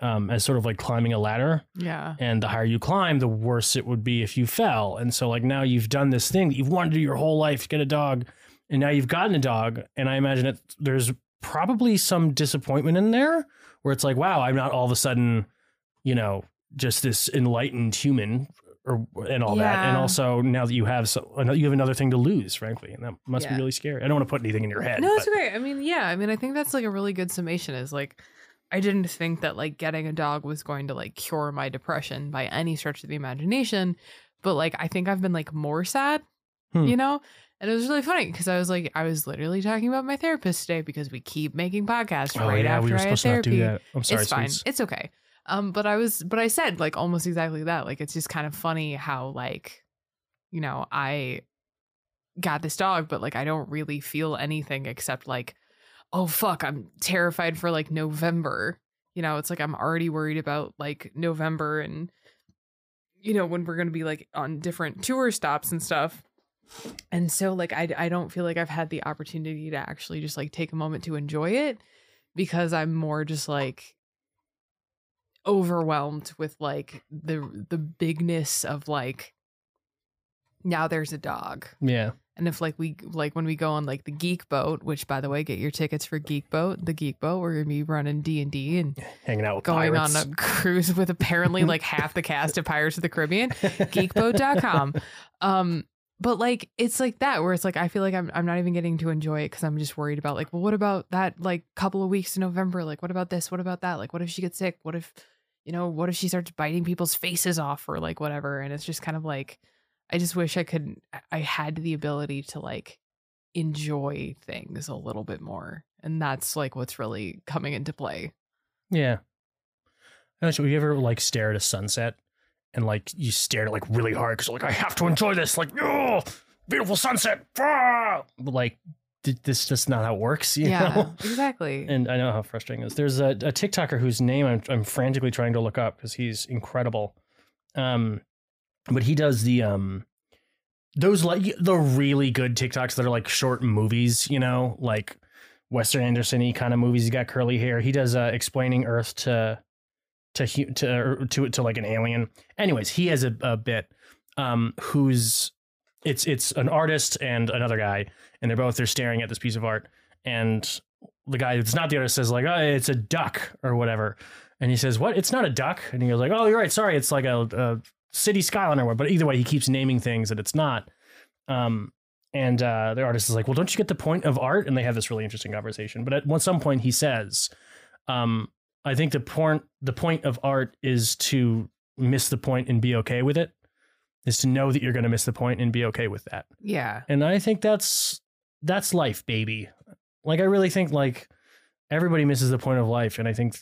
Um, 0.01 0.31
as 0.31 0.45
sort 0.45 0.57
of 0.59 0.65
like 0.65 0.77
climbing 0.77 1.13
a 1.13 1.19
ladder, 1.19 1.63
Yeah. 1.75 2.15
and 2.21 2.41
the 2.41 2.47
higher 2.47 2.63
you 2.65 2.79
climb, 2.79 3.19
the 3.19 3.27
worse 3.27 3.75
it 3.75 3.85
would 3.85 4.05
be 4.05 4.23
if 4.23 4.37
you 4.37 4.47
fell. 4.47 4.97
And 4.97 5.13
so, 5.13 5.29
like 5.29 5.43
now 5.43 5.63
you've 5.63 5.89
done 5.89 6.11
this 6.11 6.31
thing 6.31 6.51
that 6.51 6.57
you've 6.57 6.69
wanted 6.69 6.91
to 6.91 6.95
do 6.95 7.01
your 7.01 7.17
whole 7.17 7.37
life, 7.37 7.63
to 7.63 7.69
get 7.69 7.81
a 7.81 7.85
dog, 7.85 8.25
and 8.71 8.79
now 8.79 8.91
you've 8.91 9.09
gotten 9.09 9.35
a 9.35 9.41
dog. 9.41 9.81
And 9.97 10.09
I 10.09 10.15
imagine 10.15 10.45
that 10.45 10.61
there's 10.79 11.11
probably 11.41 11.97
some 11.97 12.33
disappointment 12.35 12.97
in 12.99 13.11
there, 13.11 13.47
where 13.83 13.93
it's 13.93 14.05
like, 14.05 14.17
wow, 14.17 14.41
I'm 14.41 14.57
not 14.57 14.73
all 14.73 14.85
of 14.85 14.93
a 14.93 14.97
sudden, 14.97 15.47
you 16.05 16.15
know, 16.15 16.45
just 16.77 17.03
this 17.03 17.29
enlightened 17.29 17.95
human 17.95 18.49
or 18.85 19.07
and 19.29 19.43
all 19.43 19.57
that. 19.57 19.87
And 19.87 19.97
also 19.97 20.41
now 20.41 20.65
that 20.67 20.73
you 20.75 20.85
have 20.87 21.09
so 21.09 21.31
you 21.53 21.65
have 21.65 21.73
another 21.73 21.95
thing 21.95 22.11
to 22.11 22.17
lose, 22.17 22.55
frankly, 22.55 22.93
and 22.93 23.05
that 23.05 23.15
must 23.27 23.45
Yeah. 23.47 23.53
be 23.53 23.59
really 23.59 23.71
scary. 23.71 24.03
I 24.03 24.09
don't 24.09 24.17
want 24.17 24.29
to 24.29 24.31
put 24.31 24.43
anything 24.43 24.65
in 24.65 24.71
your 24.71 24.83
head. 24.83 25.01
No, 25.01 25.15
it's 25.15 25.27
great. 25.29 25.53
I 25.55 25.59
mean, 25.59 25.83
yeah. 25.83 26.07
I 26.07 26.17
mean, 26.17 26.31
I 26.31 26.37
think 26.37 26.55
that's 26.55 26.75
like 26.75 26.85
a 26.85 26.91
really 26.91 27.13
good 27.13 27.31
summation. 27.31 27.75
Is 27.75 27.93
like, 27.93 28.21
I 28.73 28.81
didn't 28.81 29.09
think 29.11 29.41
that 29.43 29.57
like 29.57 29.79
getting 29.79 30.07
a 30.07 30.13
dog 30.13 30.45
was 30.45 30.63
going 30.63 30.89
to 30.89 30.95
like 30.95 31.15
cure 31.15 31.53
my 31.53 31.69
depression 31.69 32.31
by 32.31 32.47
any 32.47 32.77
stretch 32.77 33.03
of 33.05 33.11
the 33.11 33.17
imagination, 33.17 33.97
but 34.43 34.55
like 34.55 34.75
I 34.79 34.89
think 34.89 35.09
I've 35.09 35.21
been 35.23 35.33
like 35.33 35.53
more 35.53 35.85
sad, 35.85 36.23
Hmm. 36.73 36.85
you 36.85 36.97
know. 36.97 37.21
And 37.61 37.71
it 37.71 37.75
was 37.75 37.89
really 37.89 38.03
funny 38.03 38.27
because 38.27 38.47
I 38.47 38.57
was 38.59 38.71
like, 38.71 38.93
I 38.95 39.03
was 39.03 39.27
literally 39.27 39.63
talking 39.63 39.89
about 39.89 40.05
my 40.05 40.17
therapist 40.17 40.63
today 40.67 40.81
because 40.83 41.11
we 41.11 41.21
keep 41.21 41.55
making 41.55 41.87
podcasts 41.87 42.41
Oh 42.41 42.47
right 42.47 42.65
yeah, 42.65 42.77
after 42.77 42.85
we 42.87 42.93
were 42.93 42.99
I 42.99 43.01
had 43.01 43.19
supposed 43.19 43.23
to 43.23 43.29
not 43.29 43.33
therapy. 43.33 43.51
do 43.51 43.59
that. 43.59 43.83
I'm 43.95 44.05
sorry, 44.05 44.23
it's 44.23 44.31
fine. 44.31 44.49
sweets. 44.49 44.63
It's 44.65 44.81
okay. 44.81 45.11
Um, 45.47 45.73
but 45.73 45.87
I 45.87 45.97
was, 45.97 46.23
but 46.23 46.39
I 46.39 46.49
said 46.49 46.79
like 46.79 46.97
almost 46.97 47.27
exactly 47.27 47.65
that. 47.65 47.85
Like 47.87 48.01
it's 48.01 48.13
just 48.13 48.29
kind 48.29 48.47
of 48.47 48.55
funny 48.55 48.95
how 48.95 49.29
like, 49.31 49.83
you 50.53 50.61
know, 50.61 50.87
I 50.93 51.41
got 52.39 52.63
this 52.63 52.77
dog, 52.77 53.09
but 53.09 53.21
like 53.21 53.35
I 53.35 53.45
don't 53.45 53.69
really 53.71 53.99
feel 54.01 54.37
anything 54.37 54.87
except 54.87 55.27
like, 55.27 55.55
oh 56.13 56.27
fuck, 56.29 56.63
I'm 56.63 56.91
terrified 57.01 57.59
for 57.59 57.71
like 57.71 57.91
November. 57.91 58.79
You 59.15 59.23
know, 59.23 59.39
it's 59.39 59.51
like 59.51 59.61
I'm 59.61 59.75
already 59.75 60.11
worried 60.11 60.39
about 60.39 60.75
like 60.79 61.11
November 61.17 61.81
and 61.81 62.13
you 63.21 63.35
know 63.35 63.47
when 63.47 63.65
we're 63.65 63.75
gonna 63.77 63.91
be 63.91 64.05
like 64.05 64.29
on 64.33 64.61
different 64.61 65.03
tour 65.03 65.33
stops 65.33 65.73
and 65.73 65.83
stuff. 65.83 66.23
And 67.13 67.31
so 67.33 67.53
like 67.53 67.73
I 67.73 67.89
I 67.97 68.09
don't 68.09 68.31
feel 68.31 68.45
like 68.45 68.57
I've 68.57 68.69
had 68.69 68.91
the 68.91 69.05
opportunity 69.05 69.71
to 69.71 69.77
actually 69.77 70.21
just 70.21 70.37
like 70.37 70.53
take 70.53 70.73
a 70.73 70.77
moment 70.77 71.05
to 71.05 71.15
enjoy 71.15 71.51
it 71.51 71.79
because 72.35 72.73
I'm 72.73 72.95
more 72.95 73.25
just 73.25 73.49
like 73.49 73.95
overwhelmed 75.47 76.33
with 76.37 76.57
like 76.61 77.03
the 77.11 77.67
the 77.71 77.79
bigness 77.79 78.65
of 78.65 78.87
like 78.89 79.33
now 80.65 80.89
there's 80.89 81.13
a 81.13 81.19
dog 81.19 81.67
Yeah. 81.81 82.11
and 82.37 82.47
if 82.49 82.61
like 82.61 82.75
we 82.77 82.97
like 83.03 83.35
when 83.35 83.47
we 83.47 83.57
go 83.57 83.71
on 83.71 83.87
like 83.87 84.05
the 84.05 84.11
geek 84.11 84.49
boat 84.51 84.83
which 84.83 85.07
by 85.07 85.21
the 85.23 85.31
way 85.31 85.45
get 85.45 85.59
your 85.59 85.71
tickets 85.71 86.05
for 86.05 86.19
geek 86.19 86.51
boat 86.51 86.85
the 86.85 86.93
geek 86.93 87.19
boat 87.21 87.39
we're 87.41 87.55
gonna 87.55 87.65
be 87.67 87.83
running 87.83 88.21
d&d 88.21 88.79
and 88.79 88.99
Hanging 89.25 89.47
out 89.47 89.57
with 89.57 89.65
going 89.65 89.95
pirates. 89.95 90.17
on 90.17 90.33
a 90.33 90.35
cruise 90.37 90.93
with 90.95 91.09
apparently 91.09 91.65
like 91.65 91.81
half 91.83 92.13
the 92.13 92.21
cast 92.23 92.59
of 92.59 92.65
pirates 92.67 92.99
of 92.99 93.03
the 93.03 93.09
caribbean 93.09 93.51
geekboat.com 93.51 94.95
um 95.41 95.85
but 96.21 96.39
like 96.39 96.69
it's 96.79 97.01
like 97.01 97.19
that 97.21 97.43
where 97.43 97.53
it's 97.53 97.65
like 97.65 97.77
i 97.77 97.89
feel 97.89 98.03
like 98.03 98.15
i'm, 98.15 98.31
I'm 98.35 98.47
not 98.47 98.59
even 98.59 98.73
getting 98.73 98.99
to 98.99 99.11
enjoy 99.11 99.43
it 99.43 99.51
because 99.51 99.65
i'm 99.65 99.79
just 99.79 99.97
worried 99.97 100.19
about 100.19 100.35
like 100.37 100.53
well 100.53 100.63
what 100.63 100.75
about 100.75 101.07
that 101.11 101.41
like 101.41 101.65
couple 101.75 102.03
of 102.03 102.11
weeks 102.11 102.37
in 102.37 102.41
november? 102.41 102.85
Like 102.85 103.03
what 103.03 103.11
about 103.11 103.31
this? 103.31 103.51
What 103.51 103.61
about 103.61 103.83
that? 103.83 103.95
Like 103.95 104.13
what 104.13 104.23
if 104.23 104.31
she 104.31 104.43
gets 104.43 104.59
sick? 104.59 104.79
What 104.83 104.95
if 104.95 105.13
you 105.65 105.73
know 105.73 105.89
what 105.89 106.09
if 106.09 106.17
she 106.17 106.29
starts 106.29 106.51
biting 106.51 106.85
people's 106.85 107.15
faces 107.15 107.59
off 107.59 107.89
or 107.89 108.01
like 108.01 108.21
whatever? 108.21 108.61
And 108.61 108.73
it's 108.73 108.85
just 108.85 109.03
kind 109.03 109.17
of 109.17 109.25
like 109.25 109.59
i 110.11 110.17
just 110.17 110.35
wish 110.35 110.57
i 110.57 110.65
could 110.65 110.97
i 111.31 111.39
had 111.41 111.77
the 111.77 111.93
ability 111.93 112.43
to 112.43 112.61
like 112.61 112.99
enjoy 113.55 114.35
things 114.43 114.89
a 114.89 114.95
little 114.95 115.25
bit 115.25 115.41
more. 115.41 115.85
And 116.03 116.23
that's 116.23 116.57
like 116.57 116.77
what's 116.77 116.99
really 116.99 117.41
coming 117.47 117.73
into 117.73 117.93
play. 117.93 118.33
Yeah. 118.91 119.19
Have 120.41 120.59
you 120.59 120.77
ever 120.77 120.97
like 120.97 121.21
stare 121.21 121.51
at 121.51 121.57
a 121.57 121.61
sunset 121.61 122.15
and 122.75 122.87
like 122.87 123.11
you 123.17 123.31
stare 123.33 123.63
at 123.63 123.69
it 123.69 123.73
like 123.73 123.89
really 123.89 124.13
hard 124.13 124.39
because 124.39 124.49
like 124.49 124.65
I 124.65 124.71
have 124.71 124.95
to 124.97 125.07
enjoy 125.07 125.35
this 125.35 125.57
like 125.59 125.71
oh 125.81 126.23
beautiful 126.69 126.97
sunset 126.97 127.47
ah! 127.59 128.23
but 128.39 128.53
like 128.53 128.79
th- 129.25 129.43
this 129.43 129.63
is 129.63 129.69
just 129.69 129.89
not 129.89 130.05
how 130.05 130.15
it 130.15 130.21
works 130.21 130.57
you 130.57 130.69
yeah 130.69 130.95
know 130.95 131.15
exactly 131.21 131.87
and 131.89 132.11
I 132.11 132.17
know 132.17 132.33
how 132.33 132.43
frustrating 132.43 132.83
it 132.85 132.89
is. 132.89 132.95
There's 132.95 133.21
a, 133.21 133.31
a 133.31 133.53
TikToker 133.53 133.99
whose 134.01 134.21
name 134.21 134.47
I'm, 134.47 134.63
I'm 134.69 134.85
frantically 134.85 135.31
trying 135.31 135.55
to 135.55 135.61
look 135.61 135.79
up 135.79 135.97
because 135.97 136.13
he's 136.15 136.47
incredible. 136.47 137.15
Um, 137.75 138.23
but 138.87 139.03
he 139.03 139.15
does 139.15 139.43
the 139.43 139.63
um, 139.63 140.05
those 140.97 141.25
like 141.25 141.55
the 141.61 141.75
really 141.75 142.31
good 142.31 142.57
TikToks 142.57 142.97
that 142.97 143.05
are 143.05 143.11
like 143.11 143.29
short 143.29 143.63
movies, 143.63 144.29
you 144.31 144.39
know, 144.39 144.77
like 144.81 145.17
Wes 145.71 145.95
Anderson-y 145.95 146.53
kind 146.55 146.73
of 146.73 146.81
movies. 146.81 147.03
He's 147.03 147.11
got 147.11 147.29
curly 147.29 147.59
hair. 147.59 147.81
He 147.81 147.93
does 147.93 148.17
uh, 148.17 148.31
explaining 148.33 148.85
Earth 148.85 149.15
to 149.17 149.63
to 150.35 150.47
to 150.47 151.27
to 151.27 151.49
to 151.49 151.63
like 151.63 151.79
an 151.79 151.85
alien. 151.85 152.29
Anyways, 152.57 152.89
he 152.91 153.09
has 153.09 153.25
a, 153.25 153.35
a 153.41 153.57
bit 153.57 153.91
um, 154.37 154.75
who's 154.81 155.53
it's 156.05 156.27
it's 156.27 156.53
an 156.53 156.69
artist 156.69 157.19
and 157.21 157.51
another 157.51 157.77
guy, 157.77 158.07
and 158.41 158.51
they're 158.51 158.57
both 158.57 158.77
they're 158.77 158.87
staring 158.87 159.23
at 159.23 159.29
this 159.29 159.39
piece 159.39 159.57
of 159.57 159.65
art, 159.65 159.89
and 160.25 160.81
the 161.27 161.39
guy 161.39 161.57
that's 161.57 161.75
not 161.75 161.91
the 161.91 161.97
artist 161.97 162.15
says 162.15 162.31
like, 162.31 162.47
"Oh, 162.47 162.59
it's 162.59 162.89
a 162.89 162.95
duck 162.95 163.53
or 163.63 163.77
whatever," 163.77 164.17
and 164.61 164.71
he 164.71 164.77
says, 164.77 164.99
"What? 164.99 165.17
It's 165.17 165.33
not 165.33 165.45
a 165.45 165.51
duck." 165.51 165.83
And 165.93 166.03
he 166.03 166.09
goes 166.09 166.21
like, 166.21 166.33
"Oh, 166.33 166.47
you're 166.47 166.59
right. 166.59 166.73
Sorry, 166.73 166.97
it's 166.97 167.13
like 167.13 167.25
a, 167.25 167.49
a 167.53 167.83
city 168.13 168.43
skyline 168.43 168.81
or 168.81 168.87
what." 168.87 168.97
But 168.97 169.11
either 169.11 169.27
way, 169.27 169.37
he 169.37 169.45
keeps 169.45 169.69
naming 169.69 169.99
things 169.99 170.29
that 170.29 170.39
it's 170.39 170.55
not. 170.55 170.89
Um, 171.49 171.93
and 172.33 172.63
uh, 172.63 172.95
the 172.95 173.03
artist 173.03 173.29
is 173.29 173.35
like, 173.35 173.49
"Well, 173.49 173.55
don't 173.55 173.73
you 173.73 173.77
get 173.77 173.89
the 173.89 173.95
point 173.95 174.25
of 174.25 174.39
art?" 174.39 174.69
And 174.69 174.77
they 174.77 174.85
have 174.85 174.95
this 174.95 175.11
really 175.11 175.25
interesting 175.25 175.53
conversation. 175.53 176.05
But 176.05 176.13
at 176.15 176.43
some 176.43 176.61
point, 176.61 176.83
he 176.83 176.93
says, 176.93 177.51
um, 178.07 178.49
"I 178.89 178.95
think 178.95 179.13
the 179.13 179.21
point 179.21 179.63
the 179.83 179.93
point 179.93 180.25
of 180.25 180.39
art 180.43 180.77
is 180.83 181.17
to 181.17 181.69
miss 181.97 182.29
the 182.29 182.37
point 182.37 182.69
and 182.69 182.81
be 182.81 182.97
okay 182.97 183.23
with 183.23 183.37
it. 183.37 183.51
Is 184.27 184.39
to 184.39 184.47
know 184.47 184.73
that 184.73 184.83
you're 184.83 184.93
going 184.93 185.05
to 185.05 185.09
miss 185.09 185.25
the 185.25 185.33
point 185.33 185.61
and 185.61 185.73
be 185.73 185.85
okay 185.87 186.09
with 186.09 186.25
that. 186.25 186.47
yeah 186.61 187.03
And 187.09 187.25
I 187.25 187.39
think 187.39 187.61
that's 187.61 188.21
that's 188.63 188.93
life, 188.93 189.25
baby. 189.25 189.71
Like 190.25 190.41
I 190.41 190.45
really 190.45 190.71
think 190.71 190.93
like 190.93 191.29
everybody 191.91 192.25
misses 192.25 192.51
the 192.51 192.59
point 192.59 192.81
of 192.81 192.87
life, 192.87 193.19
and 193.19 193.29
I 193.29 193.33
think 193.33 193.57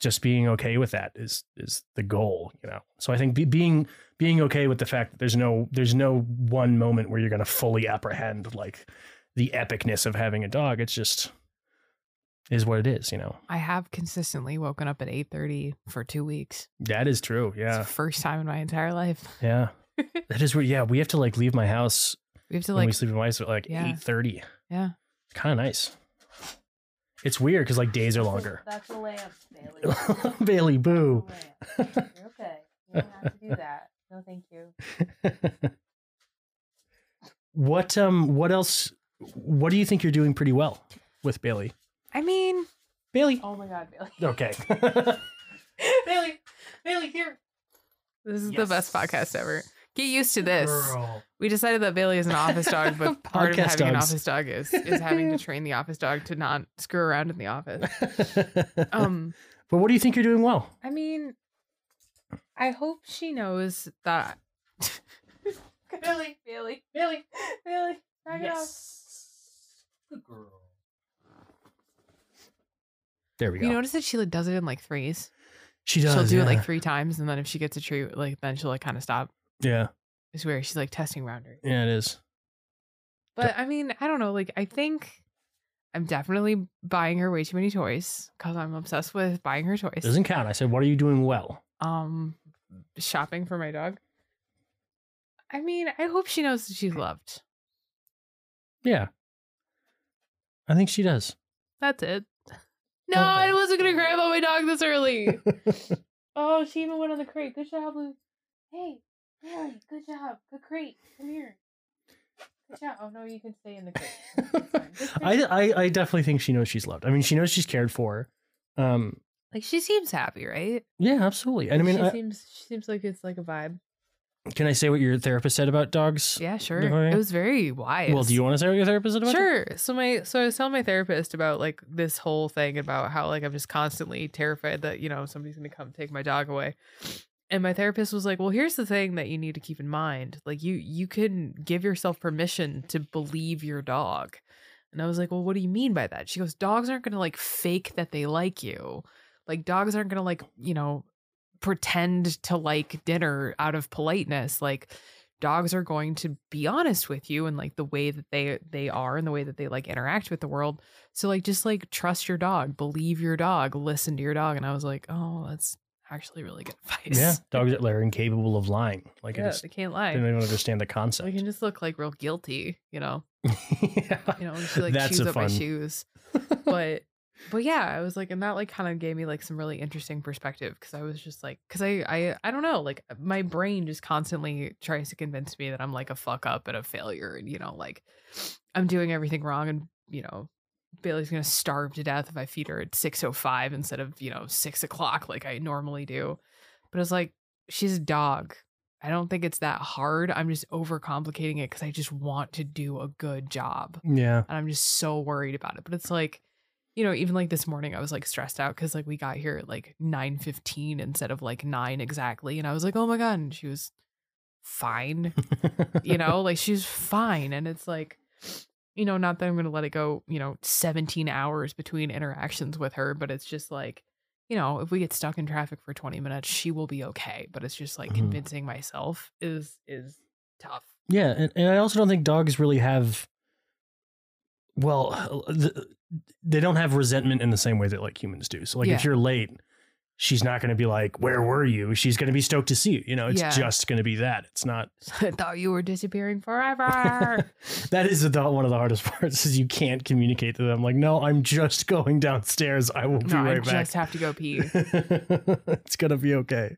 just 0.00 0.20
being 0.20 0.48
okay 0.48 0.76
with 0.76 0.90
that 0.92 1.12
is 1.14 1.44
is 1.56 1.82
the 1.94 2.02
goal, 2.02 2.52
you 2.62 2.70
know. 2.70 2.80
So 3.00 3.12
I 3.12 3.16
think 3.16 3.34
be, 3.34 3.44
being 3.44 3.86
being 4.18 4.40
okay 4.42 4.66
with 4.66 4.78
the 4.78 4.86
fact 4.86 5.12
that 5.12 5.18
there's 5.18 5.36
no 5.36 5.68
there's 5.72 5.94
no 5.94 6.20
one 6.20 6.78
moment 6.78 7.10
where 7.10 7.20
you're 7.20 7.30
going 7.30 7.40
to 7.40 7.44
fully 7.44 7.88
apprehend 7.88 8.54
like 8.54 8.88
the 9.34 9.50
epicness 9.54 10.06
of 10.06 10.14
having 10.14 10.44
a 10.44 10.48
dog. 10.48 10.80
It's 10.80 10.94
just 10.94 11.32
is 12.50 12.64
what 12.64 12.78
it 12.78 12.86
is, 12.86 13.10
you 13.12 13.18
know. 13.18 13.36
I 13.48 13.56
have 13.56 13.90
consistently 13.90 14.56
woken 14.58 14.86
up 14.88 15.02
at 15.02 15.08
8:30 15.08 15.74
for 15.88 16.04
2 16.04 16.24
weeks. 16.24 16.68
That 16.80 17.08
is 17.08 17.20
true. 17.20 17.48
It's 17.48 17.56
Yeah, 17.58 17.78
the 17.78 17.84
first 17.84 18.22
time 18.22 18.40
in 18.40 18.46
my 18.46 18.58
entire 18.58 18.92
life. 18.94 19.26
yeah. 19.42 19.68
that 20.28 20.42
is 20.42 20.54
where 20.54 20.62
yeah 20.64 20.82
we 20.82 20.98
have 20.98 21.08
to 21.08 21.16
like 21.16 21.36
leave 21.36 21.54
my 21.54 21.66
house 21.66 22.16
We 22.50 22.56
have 22.56 22.64
to 22.66 22.74
when 22.74 22.82
we 22.82 22.86
like 22.88 22.94
sleep 22.94 23.10
in 23.10 23.16
my 23.16 23.24
house 23.26 23.40
at 23.40 23.48
like 23.48 23.66
Yeah. 23.68 23.86
eight 23.86 23.98
thirty. 23.98 24.42
yeah. 24.70 24.90
kind 25.34 25.58
of 25.58 25.64
nice. 25.64 25.96
It's 27.24 27.40
weird 27.40 27.64
because 27.64 27.78
like 27.78 27.92
days 27.92 28.16
are 28.16 28.22
longer. 28.22 28.62
That's 28.66 28.88
a 28.90 28.98
lamp, 28.98 29.32
Bailey. 29.52 29.94
Bailey, 30.44 30.78
boo. 30.78 31.26
That's 31.76 31.96
a 31.96 32.00
lamp. 32.00 32.12
You're 32.16 32.26
okay. 32.26 32.56
You 32.88 33.00
don't 33.00 33.12
have 33.22 33.32
to 33.32 33.38
do 33.48 33.48
that. 33.56 33.88
No, 34.10 34.22
thank 34.24 34.44
you. 34.52 35.70
what 37.52 37.96
um 37.98 38.34
what 38.36 38.52
else 38.52 38.92
what 39.34 39.70
do 39.70 39.76
you 39.78 39.86
think 39.86 40.02
you're 40.02 40.12
doing 40.12 40.34
pretty 40.34 40.52
well 40.52 40.82
with 41.24 41.40
Bailey? 41.40 41.72
I 42.16 42.22
mean, 42.22 42.64
Bailey. 43.12 43.40
Oh 43.42 43.54
my 43.54 43.66
God, 43.66 43.88
Bailey. 43.90 44.10
Okay. 44.22 44.52
Bailey, 46.06 46.40
Bailey, 46.84 47.08
here. 47.10 47.38
this 48.24 48.40
is 48.42 48.50
the 48.50 48.56
Yes. 48.58 48.68
best 48.70 48.92
podcast 48.92 49.36
ever. 49.38 49.62
Get 49.94 50.04
used 50.04 50.32
to 50.34 50.42
this. 50.42 50.70
Girl. 50.70 51.22
We 51.38 51.48
decided 51.50 51.82
that 51.82 51.94
Bailey 51.94 52.18
is 52.18 52.26
an 52.26 52.32
office 52.32 52.66
dog, 52.66 52.96
but 52.98 53.22
part 53.22 53.50
of 53.50 53.56
Podcast 53.56 53.70
having 53.72 53.88
an 53.88 53.94
dogs. 53.94 54.10
office 54.10 54.24
dog 54.24 54.48
is 54.48 54.72
is 54.72 55.00
having 55.00 55.30
to 55.30 55.38
train 55.38 55.64
the 55.64 55.74
office 55.74 55.98
dog 55.98 56.24
to 56.24 56.34
not 56.36 56.62
screw 56.78 57.00
around 57.00 57.30
in 57.30 57.36
the 57.38 57.46
office. 57.48 57.90
Um, 58.92 59.34
but 59.70 59.78
what 59.78 59.88
do 59.88 59.94
you 59.94 60.00
think 60.00 60.16
you're 60.16 60.22
doing 60.22 60.42
well? 60.42 60.70
I 60.82 60.88
mean, 60.90 61.34
I 62.56 62.70
hope 62.70 63.00
she 63.04 63.32
knows 63.32 63.88
that 64.04 64.38
Bailey, 66.02 66.38
Bailey, 66.46 66.82
Bailey, 66.94 67.24
Billy. 67.64 67.98
Knock 68.26 68.40
it 68.42 68.50
off. 68.50 68.68
Good 70.10 70.24
girl. 70.24 70.50
There 73.38 73.52
we 73.52 73.58
go. 73.58 73.66
You 73.66 73.72
notice 73.72 73.92
that 73.92 74.04
she 74.04 74.24
does 74.24 74.48
it 74.48 74.54
in 74.54 74.64
like 74.64 74.80
threes. 74.80 75.30
she 75.84 76.00
does. 76.00 76.14
she'll 76.14 76.24
do 76.24 76.36
yeah. 76.36 76.42
it 76.42 76.46
like 76.46 76.64
three 76.64 76.80
times, 76.80 77.18
and 77.18 77.28
then 77.28 77.38
if 77.38 77.46
she 77.46 77.58
gets 77.58 77.76
a 77.76 77.80
treat, 77.80 78.16
like 78.16 78.40
then 78.40 78.56
she'll 78.56 78.70
like 78.70 78.80
kind 78.80 78.96
of 78.96 79.02
stop. 79.02 79.30
Yeah. 79.60 79.88
It's 80.32 80.44
weird. 80.44 80.64
She's 80.66 80.76
like 80.76 80.90
testing 80.90 81.24
boundaries. 81.24 81.60
Yeah, 81.62 81.84
it 81.84 81.88
is. 81.88 82.18
But 83.36 83.54
I 83.56 83.66
mean, 83.66 83.94
I 84.00 84.06
don't 84.06 84.18
know. 84.18 84.32
Like, 84.32 84.50
I 84.56 84.64
think 84.64 85.10
I'm 85.94 86.04
definitely 86.04 86.66
buying 86.82 87.18
her 87.18 87.30
way 87.30 87.44
too 87.44 87.56
many 87.56 87.70
toys 87.70 88.30
because 88.36 88.56
I'm 88.56 88.74
obsessed 88.74 89.14
with 89.14 89.42
buying 89.42 89.66
her 89.66 89.76
toys. 89.76 90.02
Doesn't 90.02 90.24
count. 90.24 90.48
I 90.48 90.52
said, 90.52 90.70
what 90.70 90.82
are 90.82 90.86
you 90.86 90.96
doing 90.96 91.24
well? 91.24 91.62
um, 91.80 92.34
shopping 92.98 93.46
for 93.46 93.58
my 93.58 93.70
dog. 93.70 93.98
I 95.50 95.60
mean, 95.60 95.88
I 95.98 96.06
hope 96.06 96.26
she 96.26 96.42
knows 96.42 96.66
that 96.66 96.74
she's 96.74 96.94
loved. 96.94 97.42
Yeah. 98.84 99.06
I 100.68 100.74
think 100.74 100.88
she 100.88 101.02
does. 101.02 101.36
That's 101.80 102.02
it. 102.02 102.24
No, 103.08 103.20
I 103.20 103.52
wasn't 103.52 103.80
gonna 103.80 103.94
cry 103.94 104.12
about 104.12 104.30
my 104.30 104.40
dog 104.40 104.66
this 104.66 104.82
early. 104.82 105.38
oh, 106.36 106.64
she 106.64 106.82
even 106.82 106.98
went 106.98 107.12
on 107.12 107.18
the 107.18 107.24
crate. 107.24 107.54
Good 107.54 107.70
job, 107.70 107.94
Lou. 107.94 108.14
Hey, 108.72 108.98
Billy, 109.42 109.74
good 109.88 110.06
job. 110.06 110.38
Good 110.50 110.62
crate. 110.62 110.96
Come 111.18 111.30
here. 111.30 111.56
Good 112.70 112.80
job. 112.80 112.96
Oh 113.00 113.08
no, 113.10 113.24
you 113.24 113.40
can 113.40 113.54
stay 113.54 113.76
in 113.76 113.84
the 113.84 113.92
crate. 113.92 114.10
It's 114.36 114.50
fine. 114.50 114.90
Good 114.98 115.10
crate. 115.22 115.42
I, 115.50 115.70
I 115.70 115.82
I 115.84 115.88
definitely 115.88 116.24
think 116.24 116.40
she 116.40 116.52
knows 116.52 116.68
she's 116.68 116.86
loved. 116.86 117.04
I 117.04 117.10
mean, 117.10 117.22
she 117.22 117.34
knows 117.34 117.50
she's 117.50 117.66
cared 117.66 117.92
for. 117.92 118.28
Um, 118.76 119.20
like 119.54 119.62
she 119.62 119.80
seems 119.80 120.10
happy, 120.10 120.46
right? 120.46 120.82
yeah, 120.98 121.22
absolutely. 121.22 121.70
And 121.70 121.80
I 121.80 121.84
mean, 121.84 121.96
she 121.96 122.02
I, 122.02 122.10
seems 122.10 122.44
she 122.52 122.64
seems 122.64 122.88
like 122.88 123.04
it's 123.04 123.22
like 123.22 123.38
a 123.38 123.42
vibe. 123.42 123.78
Can 124.54 124.66
I 124.66 124.72
say 124.72 124.88
what 124.90 125.00
your 125.00 125.18
therapist 125.18 125.56
said 125.56 125.68
about 125.68 125.90
dogs? 125.90 126.38
Yeah, 126.40 126.58
sure. 126.58 126.80
It 126.80 127.16
was 127.16 127.30
very 127.30 127.72
wise. 127.72 128.12
Well, 128.12 128.24
do 128.24 128.34
you 128.34 128.42
want 128.42 128.54
to 128.54 128.58
say 128.58 128.68
what 128.68 128.76
your 128.76 128.84
therapist 128.84 129.14
said 129.14 129.22
about? 129.22 129.34
Sure. 129.34 129.66
So 129.76 129.92
my 129.92 130.22
so 130.22 130.40
I 130.40 130.44
was 130.44 130.56
telling 130.56 130.72
my 130.72 130.82
therapist 130.82 131.34
about 131.34 131.60
like 131.60 131.80
this 131.88 132.18
whole 132.18 132.48
thing 132.48 132.78
about 132.78 133.10
how 133.10 133.26
like 133.28 133.42
I'm 133.42 133.52
just 133.52 133.68
constantly 133.68 134.28
terrified 134.28 134.82
that 134.82 135.00
you 135.00 135.08
know 135.08 135.26
somebody's 135.26 135.56
gonna 135.56 135.68
come 135.68 135.92
take 135.92 136.10
my 136.10 136.22
dog 136.22 136.48
away. 136.48 136.74
And 137.48 137.62
my 137.62 137.72
therapist 137.72 138.12
was 138.12 138.26
like, 138.26 138.38
"Well, 138.38 138.48
here's 138.48 138.76
the 138.76 138.86
thing 138.86 139.14
that 139.14 139.28
you 139.28 139.38
need 139.38 139.54
to 139.54 139.60
keep 139.60 139.80
in 139.80 139.88
mind. 139.88 140.38
Like 140.44 140.62
you 140.62 140.74
you 140.74 141.06
can 141.06 141.54
give 141.64 141.84
yourself 141.84 142.20
permission 142.20 142.84
to 142.88 143.00
believe 143.00 143.62
your 143.62 143.82
dog." 143.82 144.36
And 144.92 145.02
I 145.02 145.06
was 145.06 145.18
like, 145.18 145.30
"Well, 145.30 145.44
what 145.44 145.54
do 145.54 145.60
you 145.60 145.68
mean 145.68 145.92
by 145.92 146.06
that?" 146.08 146.28
She 146.28 146.40
goes, 146.40 146.54
"Dogs 146.54 146.90
aren't 146.90 147.04
going 147.04 147.12
to 147.12 147.18
like 147.18 147.36
fake 147.36 147.92
that 147.96 148.12
they 148.12 148.26
like 148.26 148.62
you. 148.62 149.02
Like 149.46 149.64
dogs 149.64 149.94
aren't 149.94 150.10
going 150.10 150.16
to 150.16 150.22
like, 150.22 150.42
you 150.56 150.74
know, 150.74 151.04
pretend 151.60 152.42
to 152.44 152.56
like 152.56 153.04
dinner 153.04 153.54
out 153.58 153.74
of 153.74 153.90
politeness. 153.90 154.60
Like 154.62 154.92
dogs 155.40 155.74
are 155.74 155.82
going 155.82 156.14
to 156.16 156.36
be 156.50 156.66
honest 156.66 157.08
with 157.08 157.28
you 157.28 157.46
and 157.46 157.56
like 157.56 157.76
the 157.76 157.84
way 157.84 158.10
that 158.10 158.24
they 158.30 158.58
they 158.70 158.88
are 158.88 159.16
and 159.16 159.26
the 159.26 159.30
way 159.30 159.44
that 159.44 159.56
they 159.58 159.68
like 159.68 159.86
interact 159.86 160.30
with 160.30 160.40
the 160.40 160.48
world 160.48 160.80
so 161.12 161.28
like 161.28 161.42
just 161.44 161.66
like 161.66 161.90
trust 161.90 162.26
your 162.26 162.38
dog 162.38 162.74
believe 162.74 163.20
your 163.20 163.36
dog 163.36 163.76
listen 163.76 164.16
to 164.16 164.22
your 164.22 164.32
dog 164.32 164.56
and 164.56 164.64
i 164.64 164.72
was 164.72 164.82
like 164.82 165.04
oh 165.10 165.44
that's 165.46 165.76
actually 166.10 166.42
really 166.42 166.64
good 166.64 166.74
advice 166.86 167.18
Yeah, 167.18 167.34
dogs 167.50 167.74
are 167.74 168.00
incapable 168.00 168.56
of 168.56 168.70
lying. 168.70 169.10
Like 169.22 169.38
I 169.38 169.42
yeah 169.42 169.48
just 169.48 169.60
they 169.62 169.68
can't 169.68 169.92
lie. 169.92 170.14
they 170.14 170.20
don't 170.20 170.28
even 170.30 170.40
understand 170.42 170.80
the 170.80 170.86
concept. 170.86 171.26
they 171.26 171.36
can 171.36 171.44
just 171.44 171.60
look 171.60 171.82
like 171.82 171.98
real 171.98 172.12
guilty 172.12 172.78
you 172.90 173.00
know 173.00 173.22
yeah. 173.44 174.18
you 174.40 174.46
know 174.46 174.54
she 174.56 174.80
like 174.80 174.94
That's 174.94 175.18
chews 175.18 175.26
a 175.26 175.28
up 175.28 175.36
my 175.36 175.48
fun- 175.48 175.50
shoes 175.58 176.06
but 176.64 177.02
but 177.50 177.62
yeah 177.62 177.84
i 177.84 178.00
was 178.00 178.16
like 178.16 178.30
and 178.30 178.42
that 178.42 178.50
like 178.50 178.68
kind 178.68 178.90
of 178.90 178.98
gave 178.98 179.16
me 179.16 179.26
like 179.26 179.42
some 179.42 179.56
really 179.56 179.80
interesting 179.80 180.22
perspective 180.22 180.74
because 180.78 180.94
i 180.94 181.02
was 181.02 181.20
just 181.20 181.42
like 181.42 181.58
because 181.68 181.82
I, 181.82 182.04
I 182.08 182.36
i 182.44 182.50
don't 182.50 182.62
know 182.62 182.80
like 182.80 183.04
my 183.18 183.42
brain 183.42 183.86
just 183.86 184.02
constantly 184.02 184.76
tries 184.80 185.10
to 185.10 185.16
convince 185.16 185.58
me 185.58 185.70
that 185.70 185.80
i'm 185.80 185.92
like 185.92 186.10
a 186.10 186.16
fuck 186.16 186.46
up 186.46 186.68
and 186.68 186.76
a 186.76 186.82
failure 186.82 187.36
and 187.36 187.48
you 187.48 187.58
know 187.58 187.74
like 187.76 188.02
i'm 188.74 188.86
doing 188.86 189.12
everything 189.12 189.42
wrong 189.42 189.68
and 189.68 189.82
you 190.08 190.22
know 190.22 190.48
bailey's 191.02 191.30
gonna 191.30 191.44
starve 191.44 191.92
to 191.94 192.02
death 192.02 192.28
if 192.28 192.36
i 192.36 192.46
feed 192.46 192.68
her 192.68 192.80
at 192.80 192.92
6.05 192.92 193.72
instead 193.72 194.00
of 194.00 194.14
you 194.20 194.30
know 194.30 194.44
6 194.46 194.82
o'clock 194.82 195.28
like 195.28 195.46
i 195.46 195.58
normally 195.58 196.06
do 196.06 196.38
but 196.90 197.00
it's 197.00 197.10
like 197.10 197.32
she's 197.68 197.96
a 197.96 198.00
dog 198.00 198.54
i 199.02 199.10
don't 199.10 199.28
think 199.28 199.44
it's 199.44 199.58
that 199.58 199.80
hard 199.80 200.30
i'm 200.30 200.48
just 200.48 200.68
overcomplicating 200.70 201.58
it 201.58 201.68
because 201.68 201.82
i 201.82 201.90
just 201.90 202.10
want 202.10 202.52
to 202.52 202.64
do 202.64 203.00
a 203.00 203.08
good 203.08 203.50
job 203.50 204.00
yeah. 204.04 204.42
and 204.48 204.56
I'm 204.56 204.68
just 204.68 204.96
so 204.96 205.20
worried 205.20 205.54
about 205.54 205.76
it. 205.76 205.84
But 205.84 205.94
it's 205.94 206.10
like, 206.10 206.40
you 206.96 207.04
know, 207.04 207.12
even 207.12 207.34
like 207.34 207.50
this 207.50 207.66
morning, 207.68 207.94
I 207.94 208.00
was 208.00 208.10
like 208.10 208.26
stressed 208.26 208.58
out 208.58 208.74
because 208.74 208.94
like 208.94 209.06
we 209.06 209.16
got 209.16 209.36
here 209.36 209.58
at 209.58 209.68
like 209.68 209.94
nine 210.00 210.38
fifteen 210.38 210.98
instead 210.98 211.30
of 211.30 211.42
like 211.42 211.64
nine 211.64 212.00
exactly, 212.00 212.58
and 212.58 212.66
I 212.66 212.72
was 212.72 212.82
like, 212.82 212.96
oh 212.96 213.06
my 213.06 213.18
god, 213.18 213.38
and 213.38 213.54
she 213.54 213.68
was 213.68 213.92
fine, 214.62 215.32
you 216.02 216.18
know, 216.18 216.40
like 216.42 216.58
she's 216.58 216.84
fine, 216.84 217.52
and 217.52 217.68
it's 217.68 217.86
like, 217.86 218.18
you 218.94 219.04
know, 219.04 219.16
not 219.18 219.38
that 219.38 219.46
I'm 219.46 219.56
gonna 219.56 219.70
let 219.70 219.84
it 219.84 219.90
go, 219.90 220.22
you 220.26 220.38
know, 220.38 220.56
seventeen 220.62 221.28
hours 221.28 221.72
between 221.72 222.10
interactions 222.10 222.78
with 222.78 222.94
her, 222.94 223.14
but 223.14 223.30
it's 223.30 223.44
just 223.44 223.70
like. 223.70 224.02
You 224.48 224.54
know, 224.56 224.78
if 224.78 224.92
we 224.92 225.00
get 225.00 225.12
stuck 225.12 225.38
in 225.38 225.46
traffic 225.46 225.80
for 225.82 225.92
20 225.92 226.20
minutes, 226.20 226.48
she 226.48 226.70
will 226.70 226.86
be 226.86 227.02
okay. 227.02 227.48
But 227.50 227.64
it's 227.64 227.74
just 227.74 227.98
like 227.98 228.12
Mhm. 228.12 228.18
convincing 228.18 228.64
myself 228.64 229.32
is 229.40 229.76
is 229.88 230.20
tough. 230.60 230.84
Yeah, 231.08 231.34
and, 231.36 231.52
and 231.56 231.68
I 231.68 231.78
also 231.78 231.98
don't 231.98 232.06
think 232.06 232.22
dogs 232.22 232.60
really 232.60 232.78
have. 232.78 233.26
Well, 234.76 235.12
uh, 235.14 235.52
the, 235.52 235.86
they 236.42 236.60
don't 236.60 236.76
have 236.76 236.94
resentment 236.94 237.42
in 237.42 237.50
the 237.50 237.56
same 237.56 237.78
way 237.78 237.88
that 237.88 238.02
like 238.02 238.22
humans 238.22 238.48
do. 238.48 238.64
So, 238.66 238.78
like, 238.78 238.88
if 238.88 239.04
you're 239.04 239.16
late, 239.16 239.50
she's 240.18 240.44
not 240.44 240.60
going 240.60 240.68
to 240.70 240.74
be 240.76 240.86
like, 240.86 241.18
"Where 241.20 241.42
were 241.42 241.64
you?" 241.64 241.94
She's 241.94 242.16
going 242.16 242.28
to 242.28 242.32
be 242.32 242.40
stoked 242.40 242.68
to 242.68 242.76
see 242.76 242.92
you. 242.92 243.04
You 243.06 243.16
know, 243.16 243.26
it's 243.28 243.40
Yeah. 243.40 243.50
just 243.50 243.86
going 243.86 243.96
to 243.98 244.02
be 244.04 244.16
that. 244.16 244.44
It's 244.50 244.64
not. 244.64 244.90
I 245.20 245.30
thought 245.30 245.58
you 245.58 245.70
were 245.72 245.82
disappearing 245.82 246.40
forever. 246.40 247.50
That 247.90 248.06
is 248.06 248.28
the, 248.30 248.42
one 248.50 248.64
of 248.64 248.70
the 248.70 248.76
hardest 248.78 249.04
parts 249.04 249.44
is 249.46 249.58
you 249.58 249.66
can't 249.66 250.04
communicate 250.04 250.56
to 250.56 250.62
them. 250.62 250.82
Like, 250.82 250.94
no, 250.96 251.22
I'm 251.22 251.42
just 251.42 251.86
going 251.86 252.20
downstairs. 252.20 252.90
I 252.90 253.06
will 253.06 253.18
be 253.18 253.32
no, 253.32 253.38
I 253.38 253.42
right 253.54 253.64
back. 253.64 253.72
just 253.86 253.94
have 253.94 254.12
to 254.12 254.18
go 254.18 254.32
pee. 254.32 254.60
it's 254.62 255.96
gonna 255.96 256.16
be 256.16 256.34
okay. 256.34 256.76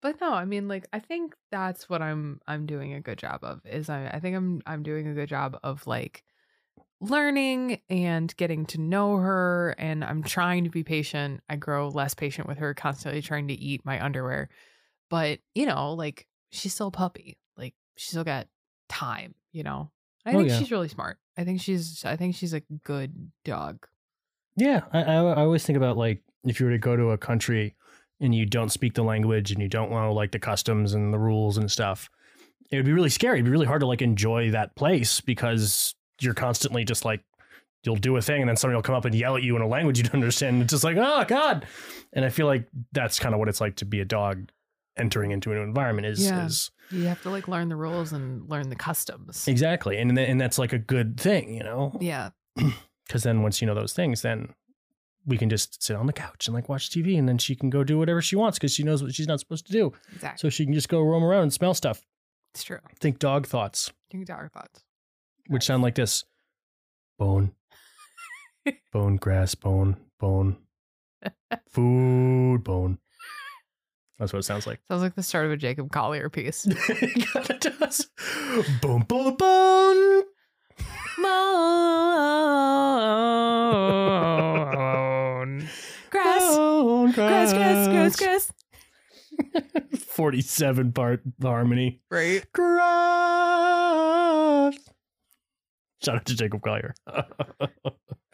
but 0.00 0.20
no 0.20 0.32
i 0.32 0.44
mean 0.44 0.66
like 0.68 0.84
i 0.92 0.98
think 0.98 1.34
that's 1.52 1.88
what 1.88 2.02
i'm 2.02 2.40
i'm 2.48 2.66
doing 2.66 2.92
a 2.94 3.00
good 3.00 3.18
job 3.18 3.38
of 3.42 3.60
is 3.64 3.88
i 3.88 4.06
i 4.08 4.18
think 4.20 4.36
i'm 4.36 4.60
i'm 4.66 4.82
doing 4.82 5.06
a 5.06 5.14
good 5.14 5.28
job 5.28 5.56
of 5.62 5.86
like 5.86 6.24
learning 7.02 7.80
and 7.90 8.34
getting 8.36 8.64
to 8.66 8.80
know 8.80 9.16
her 9.16 9.74
and 9.76 10.04
i'm 10.04 10.22
trying 10.22 10.64
to 10.64 10.70
be 10.70 10.84
patient. 10.84 11.40
I 11.50 11.56
grow 11.56 11.88
less 11.88 12.14
patient 12.14 12.46
with 12.48 12.58
her 12.58 12.72
constantly 12.74 13.20
trying 13.22 13.48
to 13.48 13.54
eat 13.54 13.84
my 13.84 14.02
underwear. 14.02 14.48
But 15.10 15.40
you 15.54 15.66
know 15.66 15.94
like 15.94 16.26
she's 16.50 16.72
still 16.74 16.86
a 16.86 16.92
puppy. 16.92 17.36
Like 17.56 17.74
she's 17.96 18.10
still 18.10 18.24
got 18.24 18.46
time 18.88 19.34
you 19.52 19.62
know? 19.62 19.90
I 20.24 20.32
Oh, 20.32 20.38
think 20.38 20.48
yeah. 20.50 20.58
she's 20.58 20.70
really 20.70 20.88
smart. 20.88 21.18
I 21.36 21.44
think 21.44 21.60
she's 21.60 22.04
i 22.04 22.16
think 22.16 22.34
she's 22.36 22.52
a 22.54 22.60
good 22.84 23.32
dog. 23.44 23.86
Yeah, 24.56 24.82
I, 24.92 25.02
I 25.02 25.14
I 25.16 25.40
always 25.42 25.64
think 25.64 25.76
about 25.76 25.96
like 25.96 26.22
if 26.44 26.60
you 26.60 26.66
were 26.66 26.72
to 26.72 26.78
go 26.78 26.96
to 26.96 27.10
a 27.10 27.18
country 27.18 27.74
and 28.20 28.34
you 28.34 28.46
don't 28.46 28.70
speak 28.70 28.94
the 28.94 29.02
language 29.02 29.50
and 29.50 29.60
you 29.60 29.68
don't 29.68 29.90
know 29.90 30.12
like 30.12 30.30
the 30.32 30.38
customs 30.38 30.94
and 30.94 31.12
the 31.12 31.18
rules 31.18 31.56
and 31.58 31.70
stuff, 31.70 32.08
it 32.70 32.76
would 32.76 32.84
be 32.86 32.92
really 32.92 33.08
scary. 33.10 33.38
It'd 33.38 33.46
be 33.46 33.50
really 33.50 33.66
hard 33.66 33.80
to 33.80 33.86
like 33.86 34.02
enjoy 34.02 34.50
that 34.52 34.76
place 34.76 35.20
because 35.20 35.94
you're 36.22 36.34
constantly 36.34 36.84
just 36.84 37.04
like 37.04 37.20
you'll 37.84 37.96
do 37.96 38.16
a 38.16 38.22
thing 38.22 38.40
and 38.40 38.48
then 38.48 38.56
somebody 38.56 38.76
will 38.76 38.82
come 38.82 38.94
up 38.94 39.04
and 39.04 39.14
yell 39.14 39.36
at 39.36 39.42
you 39.42 39.56
in 39.56 39.62
a 39.62 39.66
language 39.66 39.98
you 39.98 40.04
don't 40.04 40.14
understand. 40.14 40.54
And 40.54 40.62
it's 40.62 40.70
just 40.72 40.84
like 40.84 40.96
oh 40.96 41.24
god, 41.26 41.66
and 42.12 42.24
I 42.24 42.28
feel 42.28 42.46
like 42.46 42.68
that's 42.92 43.18
kind 43.18 43.34
of 43.34 43.38
what 43.38 43.48
it's 43.48 43.60
like 43.60 43.76
to 43.76 43.84
be 43.84 44.00
a 44.00 44.04
dog 44.04 44.50
entering 44.96 45.30
into 45.30 45.50
a 45.52 45.54
new 45.54 45.62
environment. 45.62 46.06
Is 46.06 46.24
Yeah. 46.24 46.46
is 46.46 46.70
you 46.90 47.04
have 47.06 47.22
to 47.22 47.30
like 47.30 47.48
learn 47.48 47.68
the 47.70 47.76
rules 47.76 48.12
and 48.12 48.48
learn 48.48 48.68
the 48.68 48.76
customs 48.76 49.48
exactly, 49.48 49.98
and 49.98 50.16
and 50.18 50.40
that's 50.40 50.58
like 50.58 50.72
a 50.72 50.78
good 50.78 51.18
thing, 51.18 51.54
you 51.54 51.62
know. 51.62 51.96
yeah 52.00 52.30
because 53.06 53.22
then 53.22 53.42
once 53.42 53.60
you 53.60 53.66
know 53.66 53.74
those 53.74 53.92
things, 53.92 54.22
then 54.22 54.54
we 55.26 55.38
can 55.38 55.48
just 55.48 55.82
sit 55.82 55.96
on 55.96 56.06
the 56.06 56.12
couch 56.12 56.46
and 56.46 56.54
like 56.54 56.68
watch 56.68 56.90
TV, 56.90 57.18
and 57.18 57.28
then 57.28 57.38
she 57.38 57.54
can 57.54 57.70
go 57.70 57.82
do 57.84 57.98
whatever 57.98 58.20
she 58.22 58.36
wants 58.36 58.58
because 58.58 58.72
she 58.72 58.82
knows 58.82 59.02
what 59.02 59.14
she's 59.14 59.26
not 59.28 59.40
supposed 59.40 59.66
to 59.66 59.72
do. 59.72 59.92
exactly 60.14 60.38
So 60.38 60.50
she 60.50 60.64
can 60.64 60.74
just 60.74 60.88
go 60.88 61.00
roam 61.02 61.24
around 61.24 61.42
and 61.44 61.52
smell 61.52 61.74
stuff, 61.74 62.02
it's 62.54 62.62
true 62.62 62.78
think 63.00 63.18
dog 63.18 63.46
thoughts, 63.46 63.90
Think 64.10 64.26
dog 64.26 64.50
thoughts 64.52 64.84
which 65.48 65.64
sound 65.64 65.82
like 65.82 65.94
this: 65.94 66.24
bone, 67.18 67.52
bone, 68.92 69.16
grass, 69.16 69.54
bone, 69.54 69.96
bone, 70.18 70.56
food, 71.68 72.64
bone. 72.64 72.98
That's 74.18 74.32
what 74.32 74.40
it 74.40 74.44
sounds 74.44 74.66
like. 74.66 74.80
Sounds 74.88 75.02
like 75.02 75.14
the 75.16 75.22
start 75.22 75.46
of 75.46 75.52
a 75.52 75.56
Jacob 75.56 75.90
Collier 75.90 76.28
piece. 76.28 76.66
it 76.68 77.60
does. 77.60 78.08
Bone, 78.80 79.02
bone, 79.02 79.36
bone. 79.36 80.22
Moan. 81.18 81.42
Grass. 86.10 86.56
Bone, 86.56 87.12
Grass, 87.12 87.52
grass, 87.52 87.88
grass, 87.88 88.16
grass. 88.16 88.52
47 90.06 90.92
part 90.92 91.22
harmony. 91.40 92.00
Right? 92.10 92.44
Grass. 92.52 93.61
Shout 96.04 96.16
out 96.16 96.24
to 96.26 96.34
Jacob 96.36 96.62
Collier. 96.62 96.94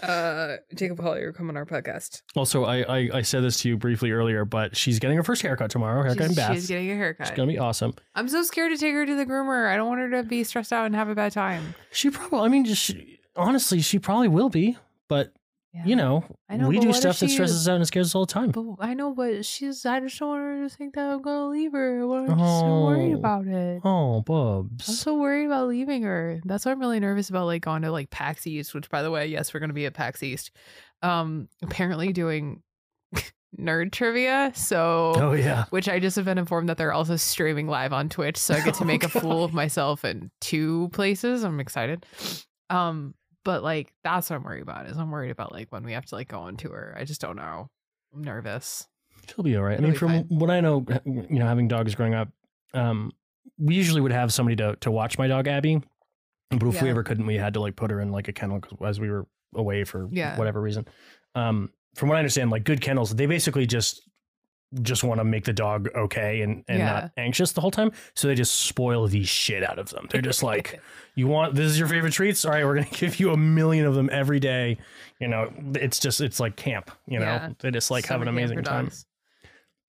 Uh, 0.00 0.58
Jacob 0.76 0.96
Collier, 0.98 1.32
come 1.32 1.48
on 1.50 1.56
our 1.56 1.66
podcast. 1.66 2.22
also, 2.36 2.64
I, 2.64 2.82
I 2.82 3.10
I 3.14 3.22
said 3.22 3.42
this 3.42 3.60
to 3.62 3.68
you 3.68 3.76
briefly 3.76 4.12
earlier, 4.12 4.44
but 4.44 4.76
she's 4.76 5.00
getting 5.00 5.16
her 5.16 5.24
first 5.24 5.42
haircut 5.42 5.72
tomorrow. 5.72 6.04
Haircut 6.04 6.20
and 6.20 6.30
She's, 6.30 6.36
bath. 6.36 6.54
she's 6.54 6.68
getting 6.68 6.88
a 6.92 6.94
haircut. 6.94 7.26
It's 7.26 7.36
gonna 7.36 7.50
be 7.50 7.58
awesome. 7.58 7.92
I'm 8.14 8.28
so 8.28 8.44
scared 8.44 8.70
to 8.70 8.78
take 8.78 8.94
her 8.94 9.04
to 9.04 9.16
the 9.16 9.26
groomer. 9.26 9.66
I 9.68 9.76
don't 9.76 9.88
want 9.88 10.00
her 10.02 10.10
to 10.12 10.22
be 10.22 10.44
stressed 10.44 10.72
out 10.72 10.86
and 10.86 10.94
have 10.94 11.08
a 11.08 11.16
bad 11.16 11.32
time. 11.32 11.74
She 11.90 12.10
probably. 12.10 12.38
I 12.38 12.48
mean, 12.48 12.64
just 12.64 12.92
honestly, 13.34 13.80
she 13.80 13.98
probably 13.98 14.28
will 14.28 14.48
be. 14.50 14.78
But 15.08 15.32
Yeah. 15.74 15.84
you 15.84 15.96
know, 15.96 16.24
I 16.48 16.56
know, 16.56 16.66
we 16.68 16.78
do 16.78 16.92
stuff 16.94 17.18
that 17.20 17.26
she- 17.28 17.34
stresses 17.34 17.58
us 17.66 17.68
out 17.68 17.76
and 17.76 17.86
scares 17.86 18.06
us 18.06 18.14
all 18.14 18.24
the 18.24 18.32
time. 18.32 18.50
But 18.52 18.64
I 18.80 18.94
know, 18.94 19.12
but 19.14 19.44
she's. 19.44 19.84
I 19.84 20.00
just 20.00 20.18
don't 20.18 20.28
want 20.30 20.40
her 20.40 20.68
to 20.68 20.74
think 20.74 20.94
that 20.94 21.10
I'm 21.10 21.20
gonna 21.20 21.48
leave 21.48 21.72
her. 21.72 22.00
I'm 22.00 22.26
just 22.38 22.60
so 22.60 22.84
worried 22.84 23.12
Oh. 23.14 23.18
about 23.18 23.46
it. 23.46 23.82
Oh, 23.84 24.22
bubs. 24.22 24.88
I'm 24.88 24.94
so 24.94 25.18
worried 25.18 25.44
about 25.44 25.68
leaving 25.68 26.02
her. 26.04 26.40
That's 26.46 26.64
why 26.64 26.72
I'm 26.72 26.80
really 26.80 27.00
nervous 27.00 27.28
about 27.28 27.44
like 27.46 27.62
going 27.62 27.82
to 27.82 27.92
like 27.92 28.08
PAX 28.10 28.46
East, 28.46 28.74
which 28.74 28.88
by 28.88 29.02
the 29.02 29.10
way, 29.10 29.26
yes, 29.26 29.52
we're 29.52 29.60
gonna 29.60 29.74
be 29.74 29.84
at 29.86 29.92
PAX 29.94 30.22
East. 30.22 30.50
Um, 31.02 31.48
apparently 31.62 32.14
doing 32.14 32.62
nerd 33.58 33.92
trivia. 33.92 34.52
So 34.54 35.12
Oh 35.16 35.32
yeah. 35.32 35.66
which 35.70 35.88
I 35.88 35.98
just 35.98 36.16
have 36.16 36.24
been 36.24 36.38
informed 36.38 36.70
that 36.70 36.78
they're 36.78 36.92
also 36.94 37.16
streaming 37.16 37.66
live 37.68 37.92
on 37.92 38.08
Twitch, 38.08 38.36
so 38.38 38.54
I 38.54 38.60
get 38.62 38.74
to 38.74 38.84
Oh, 38.84 38.86
make 38.86 39.04
a 39.04 39.08
fool 39.08 39.44
of 39.44 39.52
myself 39.52 40.04
in 40.04 40.30
two 40.40 40.88
places. 40.92 41.44
I'm 41.44 41.60
excited. 41.60 42.06
Um, 42.70 43.14
but 43.48 43.62
like 43.62 43.94
that's 44.04 44.28
what 44.28 44.36
I'm 44.36 44.42
worried 44.44 44.60
about. 44.60 44.84
Is 44.90 44.98
I'm 44.98 45.10
worried 45.10 45.30
about 45.30 45.52
like 45.52 45.72
when 45.72 45.82
we 45.82 45.94
have 45.94 46.04
to 46.06 46.14
like 46.16 46.28
go 46.28 46.40
on 46.40 46.58
tour. 46.58 46.94
I 46.98 47.04
just 47.04 47.18
don't 47.18 47.36
know. 47.36 47.70
I'm 48.14 48.22
nervous. 48.22 48.86
She'll 49.26 49.42
be 49.42 49.56
all 49.56 49.62
right. 49.62 49.72
I 49.72 49.74
It'll 49.76 49.86
mean, 49.88 49.94
from 49.98 50.08
fine. 50.08 50.26
what 50.28 50.50
I 50.50 50.60
know, 50.60 50.84
you 51.06 51.38
know, 51.38 51.46
having 51.46 51.66
dogs 51.66 51.94
growing 51.94 52.12
up, 52.12 52.28
um, 52.74 53.10
we 53.58 53.74
usually 53.74 54.02
would 54.02 54.12
have 54.12 54.34
somebody 54.34 54.56
to 54.56 54.76
to 54.80 54.90
watch 54.90 55.16
my 55.16 55.26
dog 55.28 55.48
Abby. 55.48 55.80
But 56.50 56.62
if 56.62 56.82
we 56.82 56.90
ever 56.90 57.02
couldn't, 57.02 57.24
we 57.24 57.36
had 57.36 57.54
to 57.54 57.60
like 57.60 57.74
put 57.74 57.90
her 57.90 58.00
in 58.00 58.12
like 58.12 58.28
a 58.28 58.32
kennel 58.34 58.60
as 58.84 59.00
we 59.00 59.08
were 59.08 59.26
away 59.54 59.84
for 59.84 60.08
Yeah. 60.12 60.36
whatever 60.38 60.60
reason. 60.60 60.86
Um, 61.34 61.70
from 61.94 62.10
what 62.10 62.16
I 62.16 62.18
understand, 62.18 62.50
like 62.50 62.64
good 62.64 62.82
kennels, 62.82 63.14
they 63.14 63.24
basically 63.24 63.64
just 63.66 64.02
just 64.82 65.02
want 65.02 65.18
to 65.20 65.24
make 65.24 65.44
the 65.44 65.52
dog 65.52 65.88
okay 65.94 66.42
and, 66.42 66.64
and 66.68 66.78
Yeah. 66.78 66.84
not 66.92 67.10
anxious 67.16 67.52
the 67.52 67.60
whole 67.60 67.70
time. 67.70 67.90
So 68.14 68.28
they 68.28 68.34
just 68.34 68.54
spoil 68.54 69.06
the 69.08 69.24
shit 69.24 69.62
out 69.62 69.78
of 69.78 69.88
them. 69.90 70.06
They're 70.10 70.20
just 70.20 70.42
like, 70.42 70.80
you 71.14 71.26
want 71.26 71.54
this 71.54 71.70
is 71.70 71.78
your 71.78 71.88
favorite 71.88 72.12
treats? 72.12 72.44
All 72.44 72.52
right, 72.52 72.64
we're 72.64 72.74
gonna 72.74 72.86
give 72.92 73.18
you 73.18 73.32
a 73.32 73.36
million 73.36 73.86
of 73.86 73.94
them 73.94 74.10
every 74.12 74.40
day. 74.40 74.78
You 75.20 75.28
know, 75.28 75.50
it's 75.74 75.98
just 75.98 76.20
it's 76.20 76.38
like 76.38 76.56
camp. 76.56 76.90
You 77.06 77.18
know, 77.20 77.24
Yeah. 77.26 77.50
they 77.60 77.70
just 77.70 77.90
like 77.90 78.06
have 78.06 78.20
an 78.22 78.28
amazing 78.28 78.62
time. 78.62 78.90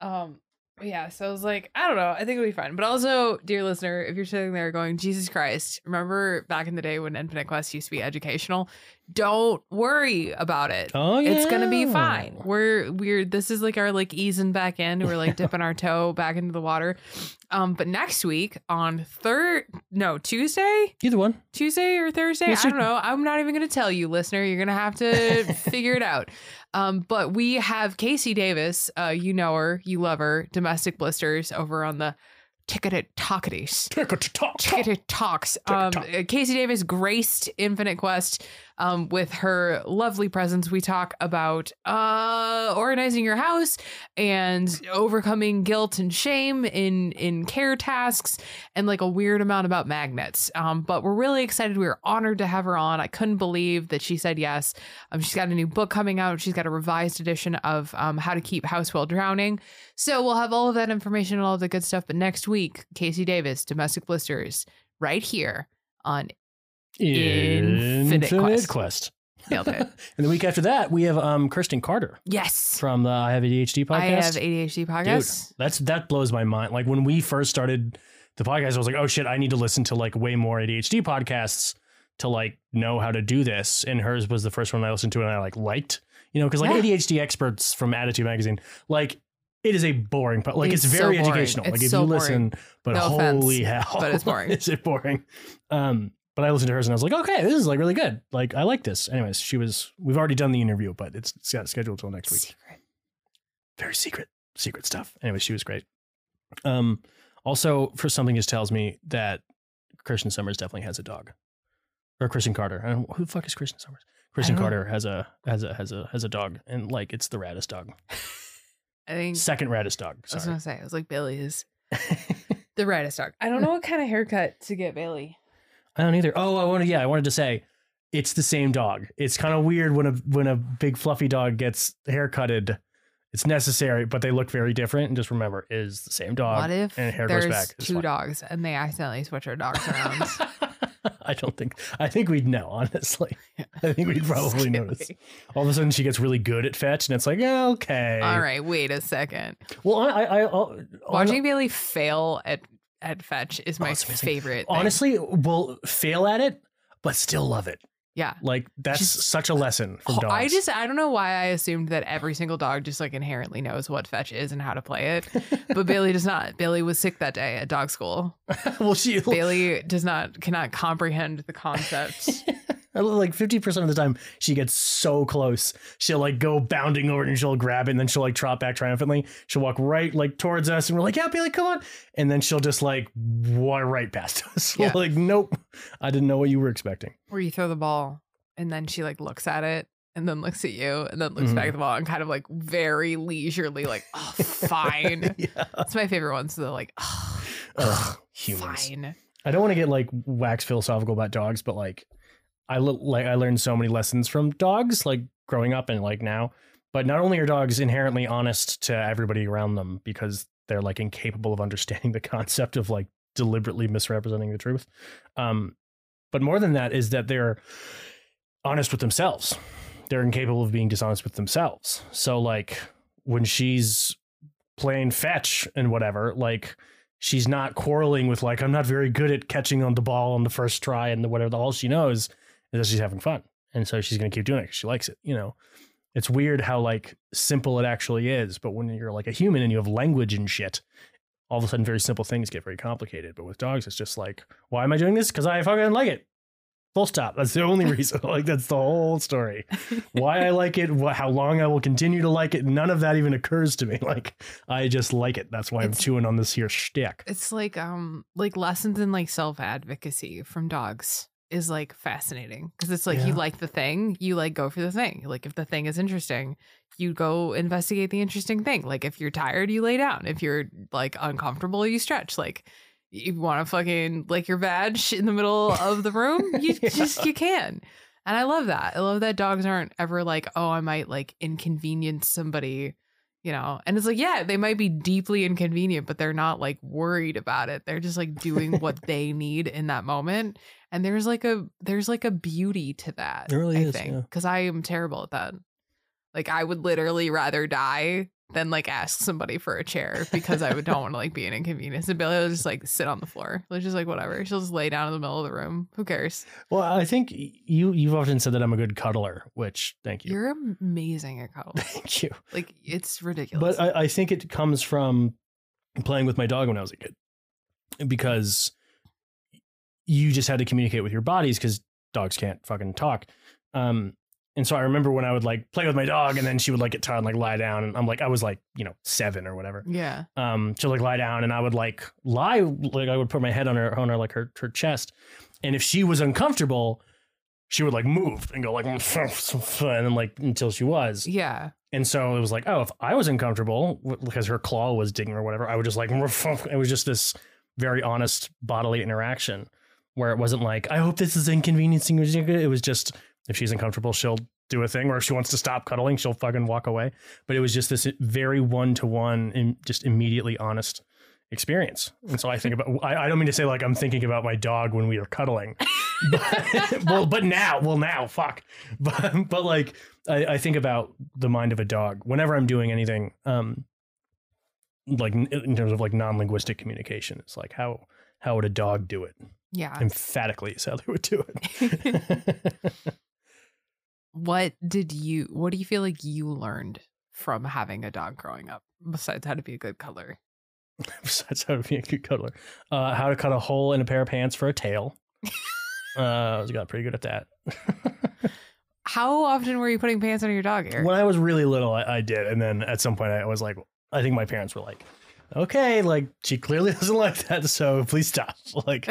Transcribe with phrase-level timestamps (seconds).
[0.02, 0.40] Um,
[0.82, 2.12] yeah, so I was like, I don't know.
[2.12, 2.76] I think it'll be fine.
[2.78, 6.82] But also, dear listener, if you're sitting there going, Jesus Christ, remember back in the
[6.82, 8.70] day when Infinite Quest used to be educational?
[9.12, 10.92] Don't worry about it.
[10.94, 12.36] Oh yeah, It's gonna be fine.
[12.44, 15.00] We're we're this is like our like easing back in.
[15.06, 16.96] We're like dipping our toe back into the water.
[17.52, 21.42] Um, but next week on third no Tuesday, Either one.
[21.54, 22.48] Tuesday or Thursday.
[22.50, 23.00] Yes, I don't know.
[23.02, 24.44] I'm not even to tell you, listener.
[24.44, 26.30] You're to have to figure it out.
[26.74, 28.92] Um, but we have KC Davis.
[28.96, 30.48] Uh, you know her, you love her.
[30.52, 32.16] Domestic blisters over on the
[32.68, 33.90] Ticketed Talkities.
[33.90, 35.58] Ticketed Talks.
[35.66, 38.46] Um, Ticket uh, KC Davis graced Infinite Quest
[38.80, 40.72] um, with her lovely presence.
[40.72, 43.78] We talk about uh, organizing your house
[44.18, 48.38] and overcoming guilt and shame in in care tasks,
[48.76, 50.50] and like a weird amount about magnets.
[50.56, 51.78] Um, but we're really excited.
[51.78, 53.00] We were honored to have her on.
[53.00, 54.74] I couldn't believe that she said yes.
[55.12, 56.42] Um, she's got a new book coming out.
[56.42, 59.60] She's got a revised edition of um, How to Keep House While Drowning.
[59.96, 62.06] So we'll have all of that information and all of the good stuff.
[62.08, 64.66] But next week, KC Davis, Domestic Blisters,
[65.00, 65.68] right here
[66.06, 66.30] on
[67.00, 68.68] Infinite Infinite Quest.
[68.68, 69.12] Quest.
[69.50, 69.88] Nailed It.
[70.18, 72.78] And the week after that, we have um Kristen Carder Yes.
[72.80, 73.92] from the I Have ADHD podcast.
[74.02, 75.54] I have ADHD podcast.
[75.58, 76.72] That's that blows my mind.
[76.72, 77.98] Like when we first started
[78.38, 80.60] the podcast, I was like, oh shit, I need to listen to like way more
[80.60, 81.76] ADHD podcasts
[82.20, 83.84] to like know how to do this.
[83.86, 86.02] And hers was the first one I listened to and I like liked,
[86.34, 86.96] you know, because like Yeah.
[86.96, 88.60] ADHD experts from ADDitude Magazine,
[88.90, 89.20] like
[89.64, 91.32] it is a boring, but like it's, It's very boring.
[91.32, 91.66] educational.
[91.66, 94.52] like It's if so you listen, but No offense, holy hell, but it's boring.
[94.52, 95.24] is it boring?
[95.72, 97.94] Um, but I listened to hers and I was like, okay, this is like really
[97.94, 98.22] good.
[98.32, 99.10] Like I like this.
[99.10, 99.92] Anyways, she was.
[99.98, 102.80] We've already done the interview, but it's, it's got scheduled till next week Secret.
[103.78, 105.14] very secret, secret stuff.
[105.22, 105.84] Anyway, she was great.
[106.64, 107.02] Um,
[107.44, 109.42] also, for something just tells me that
[110.06, 111.32] Christian Summers definitely has a dog,
[112.22, 112.82] or Christian Carder.
[112.86, 114.02] I don't, who the fuck is Christian Summers?
[114.34, 114.70] Christian don't know.
[114.70, 117.68] Carder has a has a has a has a dog, and like it's the raddest
[117.68, 117.92] dog,
[119.10, 120.20] I think second raddest dog.
[120.32, 121.66] I was gonna say it was like Bailey is
[122.78, 123.34] the raddest dog.
[123.42, 125.36] I don't know what kind of haircut to get Bailey.
[126.00, 126.34] I don't either.
[126.36, 127.64] Oh, I wanted yeah, I wanted to say
[128.12, 129.08] it's the same dog.
[129.18, 132.78] It's kind of weird when a when a big fluffy dog gets haircutted.
[133.34, 135.10] It's necessary, but they look very different.
[135.10, 136.62] And just remember, it is the same dog.
[136.62, 137.76] what if and hair there's back.
[137.78, 138.02] It's two fine.
[138.04, 140.24] dogs and they accidentally switch our dogs around?
[141.22, 141.80] I don't think.
[142.00, 142.68] I think we'd know.
[142.70, 143.38] Honestly,
[143.84, 145.12] I think we'd probably notice.
[145.54, 148.20] All of a sudden, she gets really good at fetch, and it's like, yeah, okay.
[148.22, 149.58] All right, wait a second.
[149.84, 152.62] Well, I, I, I I'll- Watching Bailey fail at
[153.02, 154.68] at fetch is oh, my Oh, favorite.
[154.68, 154.78] thing.
[154.78, 156.62] honestly, we'll fail at it,
[157.02, 157.80] but still love it.
[158.16, 158.34] yeah.
[158.42, 160.34] Like that's Just- such a lesson from Oh, dogs.
[160.34, 163.62] I just I don't know why I assumed that every single dog just like inherently
[163.62, 165.28] knows what fetch is and how to play it.
[165.74, 166.58] But Bailey does not.
[166.58, 168.36] Bailey was sick that day at dog school.
[168.80, 172.28] well, she Bailey does not cannot comprehend the concept.
[172.94, 177.24] like fifty percent of the time she gets so close, she'll like go bounding over
[177.24, 179.26] and she'll grab it, and then she'll like trot back triumphantly.
[179.48, 181.82] She'll walk right like towards us, and we're like, "Yeah, Bailey, come on!"
[182.16, 184.76] And then she'll just like walk right past us.
[184.80, 184.92] Yeah.
[184.96, 185.56] like, nope,
[186.02, 187.14] I didn't know what you were expecting.
[187.30, 188.22] Where you throw the ball
[188.58, 191.54] and then she like looks at it and then looks at you and then looks
[191.54, 191.68] back Mhm.
[191.68, 195.36] at the ball and kind of like very leisurely like, oh fine.
[195.38, 195.66] yeah.
[195.78, 196.50] That's my favorite one.
[196.50, 197.42] So they're like, oh,
[197.78, 198.88] Ugh, humans.
[198.90, 199.16] fine.
[199.46, 202.06] I don't want to get like wax philosophical about dogs, but like
[202.70, 206.52] I like I learned so many lessons from dogs, like growing up and like now.
[206.94, 211.52] But not only are dogs inherently honest to everybody around them because they're like incapable
[211.52, 214.86] of understanding the concept of like deliberately misrepresenting the truth.
[215.36, 215.76] Um,
[216.32, 217.58] but more than that is that they're
[218.64, 219.56] honest with themselves.
[220.10, 222.04] They're incapable of being dishonest with themselves.
[222.12, 222.80] So like
[223.24, 224.16] when she's
[224.78, 226.76] playing fetch and whatever, like
[227.20, 230.44] she's not quarreling with like I'm not very good at catching on the ball on
[230.44, 231.56] the first try and whatever.
[231.56, 232.30] All she knows
[232.74, 235.10] is that she's having fun, and so she's gonna keep doing it because she likes
[235.10, 235.18] it.
[235.24, 235.56] You know,
[236.16, 239.72] it's weird how like simple it actually is, but when you're like a human and
[239.72, 240.82] you have language and shit,
[241.50, 243.36] all of a sudden very simple things get very complicated.
[243.36, 245.32] But with dogs, it's just like, why am I doing this?
[245.32, 246.26] Because I fucking like it.
[246.96, 247.36] Full stop.
[247.36, 248.20] That's the only reason.
[248.24, 249.66] like that's the whole story.
[250.14, 252.66] Why I like it, wh- how long I will continue to like it.
[252.66, 254.00] None of that even occurs to me.
[254.10, 255.52] Like I just like it.
[255.52, 257.24] That's why I'm chewing on this here shtick.
[257.28, 262.92] It's like um like lessons in like self advocacy from dogs is like fascinating because
[262.92, 263.28] it's like Yeah.
[263.28, 265.24] you like the thing, you like go for the thing.
[265.26, 266.58] Like if the thing is interesting,
[266.98, 268.84] you go investigate the interesting thing.
[268.84, 270.26] Like if you're tired, you lay down.
[270.28, 272.38] If you're like uncomfortable, you stretch.
[272.38, 272.66] Like
[273.12, 276.90] you want to fucking like your badge in the middle of the room, you Yeah.
[276.90, 277.82] just you can.
[278.26, 278.94] And I love that.
[278.96, 282.94] I love that dogs aren't ever like, oh, I might like inconvenience somebody
[283.42, 286.78] you know and it's like yeah they might be deeply inconvenient but they're not like
[286.82, 290.60] worried about it they're just like doing what they need in that moment
[290.92, 294.12] and there's like a there's like a beauty to that There really i is, think
[294.12, 294.22] yeah.
[294.22, 295.54] because i am terrible at that.
[296.34, 300.74] Like i would literally rather die than like ask somebody for a chair because i
[300.74, 302.08] would don't want to like be an inconvenience.
[302.10, 303.64] And billy will just like sit on the floor.
[303.70, 304.44] Like just like whatever.
[304.44, 305.88] She'll just lay down in the middle of the room.
[305.96, 306.48] Who cares?
[306.72, 310.32] Well, I think you you've often said that I'm a good cuddler, which thank you.
[310.32, 312.32] you're amazing at cuddle Thank you.
[312.52, 313.78] like it's ridiculous.
[313.78, 315.36] But I, I think it comes from
[316.04, 317.16] playing with my dog when I was a kid,
[318.08, 318.72] because
[320.10, 321.82] you just had to communicate with your bodies because
[322.14, 323.26] dogs can't fucking talk.
[323.74, 324.14] Um,
[324.56, 326.72] and so I remember when I would like play with my dog, and then she
[326.72, 328.84] would like get tired and like lie down, and I'm like I was like you
[328.84, 329.84] know seven or whatever.
[329.88, 333.42] yeah Um, she'll like lie down, and I would like lie like I would put
[333.42, 335.14] my head on her on her like her her chest,
[335.64, 337.02] and if she was uncomfortable.
[337.72, 339.00] She would like move and go like, and
[339.80, 341.28] then like until she was.
[341.28, 345.12] yeah And so it was like, oh, if I was uncomfortable because her claw was
[345.12, 346.10] digging or whatever, I would just like,
[346.72, 347.36] it was just this
[347.78, 349.68] very honest bodily interaction
[350.16, 352.18] where it wasn't like, I hope this is inconveniencing.
[352.18, 353.16] you." It was just,
[353.48, 354.38] if she's uncomfortable, she'll
[354.70, 357.12] do a thing, or if she wants to stop cuddling, she'll fucking walk away.
[357.48, 361.02] But it was just this very one to one just immediately honest
[361.52, 362.12] experience.
[362.28, 364.44] And so I think about, I, I don't mean to say like I'm thinking about
[364.44, 365.76] my dog when we are cuddling.
[366.32, 368.62] but, well, but now, well, now, fuck.
[369.00, 369.96] But, but like,
[370.28, 373.86] I, I think about the mind of a dog whenever I'm doing anything, um,
[375.08, 377.40] like in terms of like non-linguistic communication.
[377.40, 378.06] It's like how
[378.40, 379.36] how would a dog do it?
[379.72, 382.76] Yeah Emphatically, is how they would do it.
[384.32, 387.00] what did you what do you feel like you learned
[387.32, 390.38] from having a dog growing up besides how to be a good color
[391.24, 392.54] Besides how to be a good cuddler,
[392.92, 395.16] uh, how to cut a hole in a pair of pants for a tail.
[396.18, 397.48] uh, I got pretty good at that.
[399.04, 401.06] how often were you putting pants on your dog Eric?
[401.06, 403.62] when I was really little, I, I did, and then at some point, I was
[403.62, 403.78] like,
[404.12, 405.06] I think my parents were like,
[405.56, 409.06] "Okay, like she clearly doesn't like that, so please stop." Like,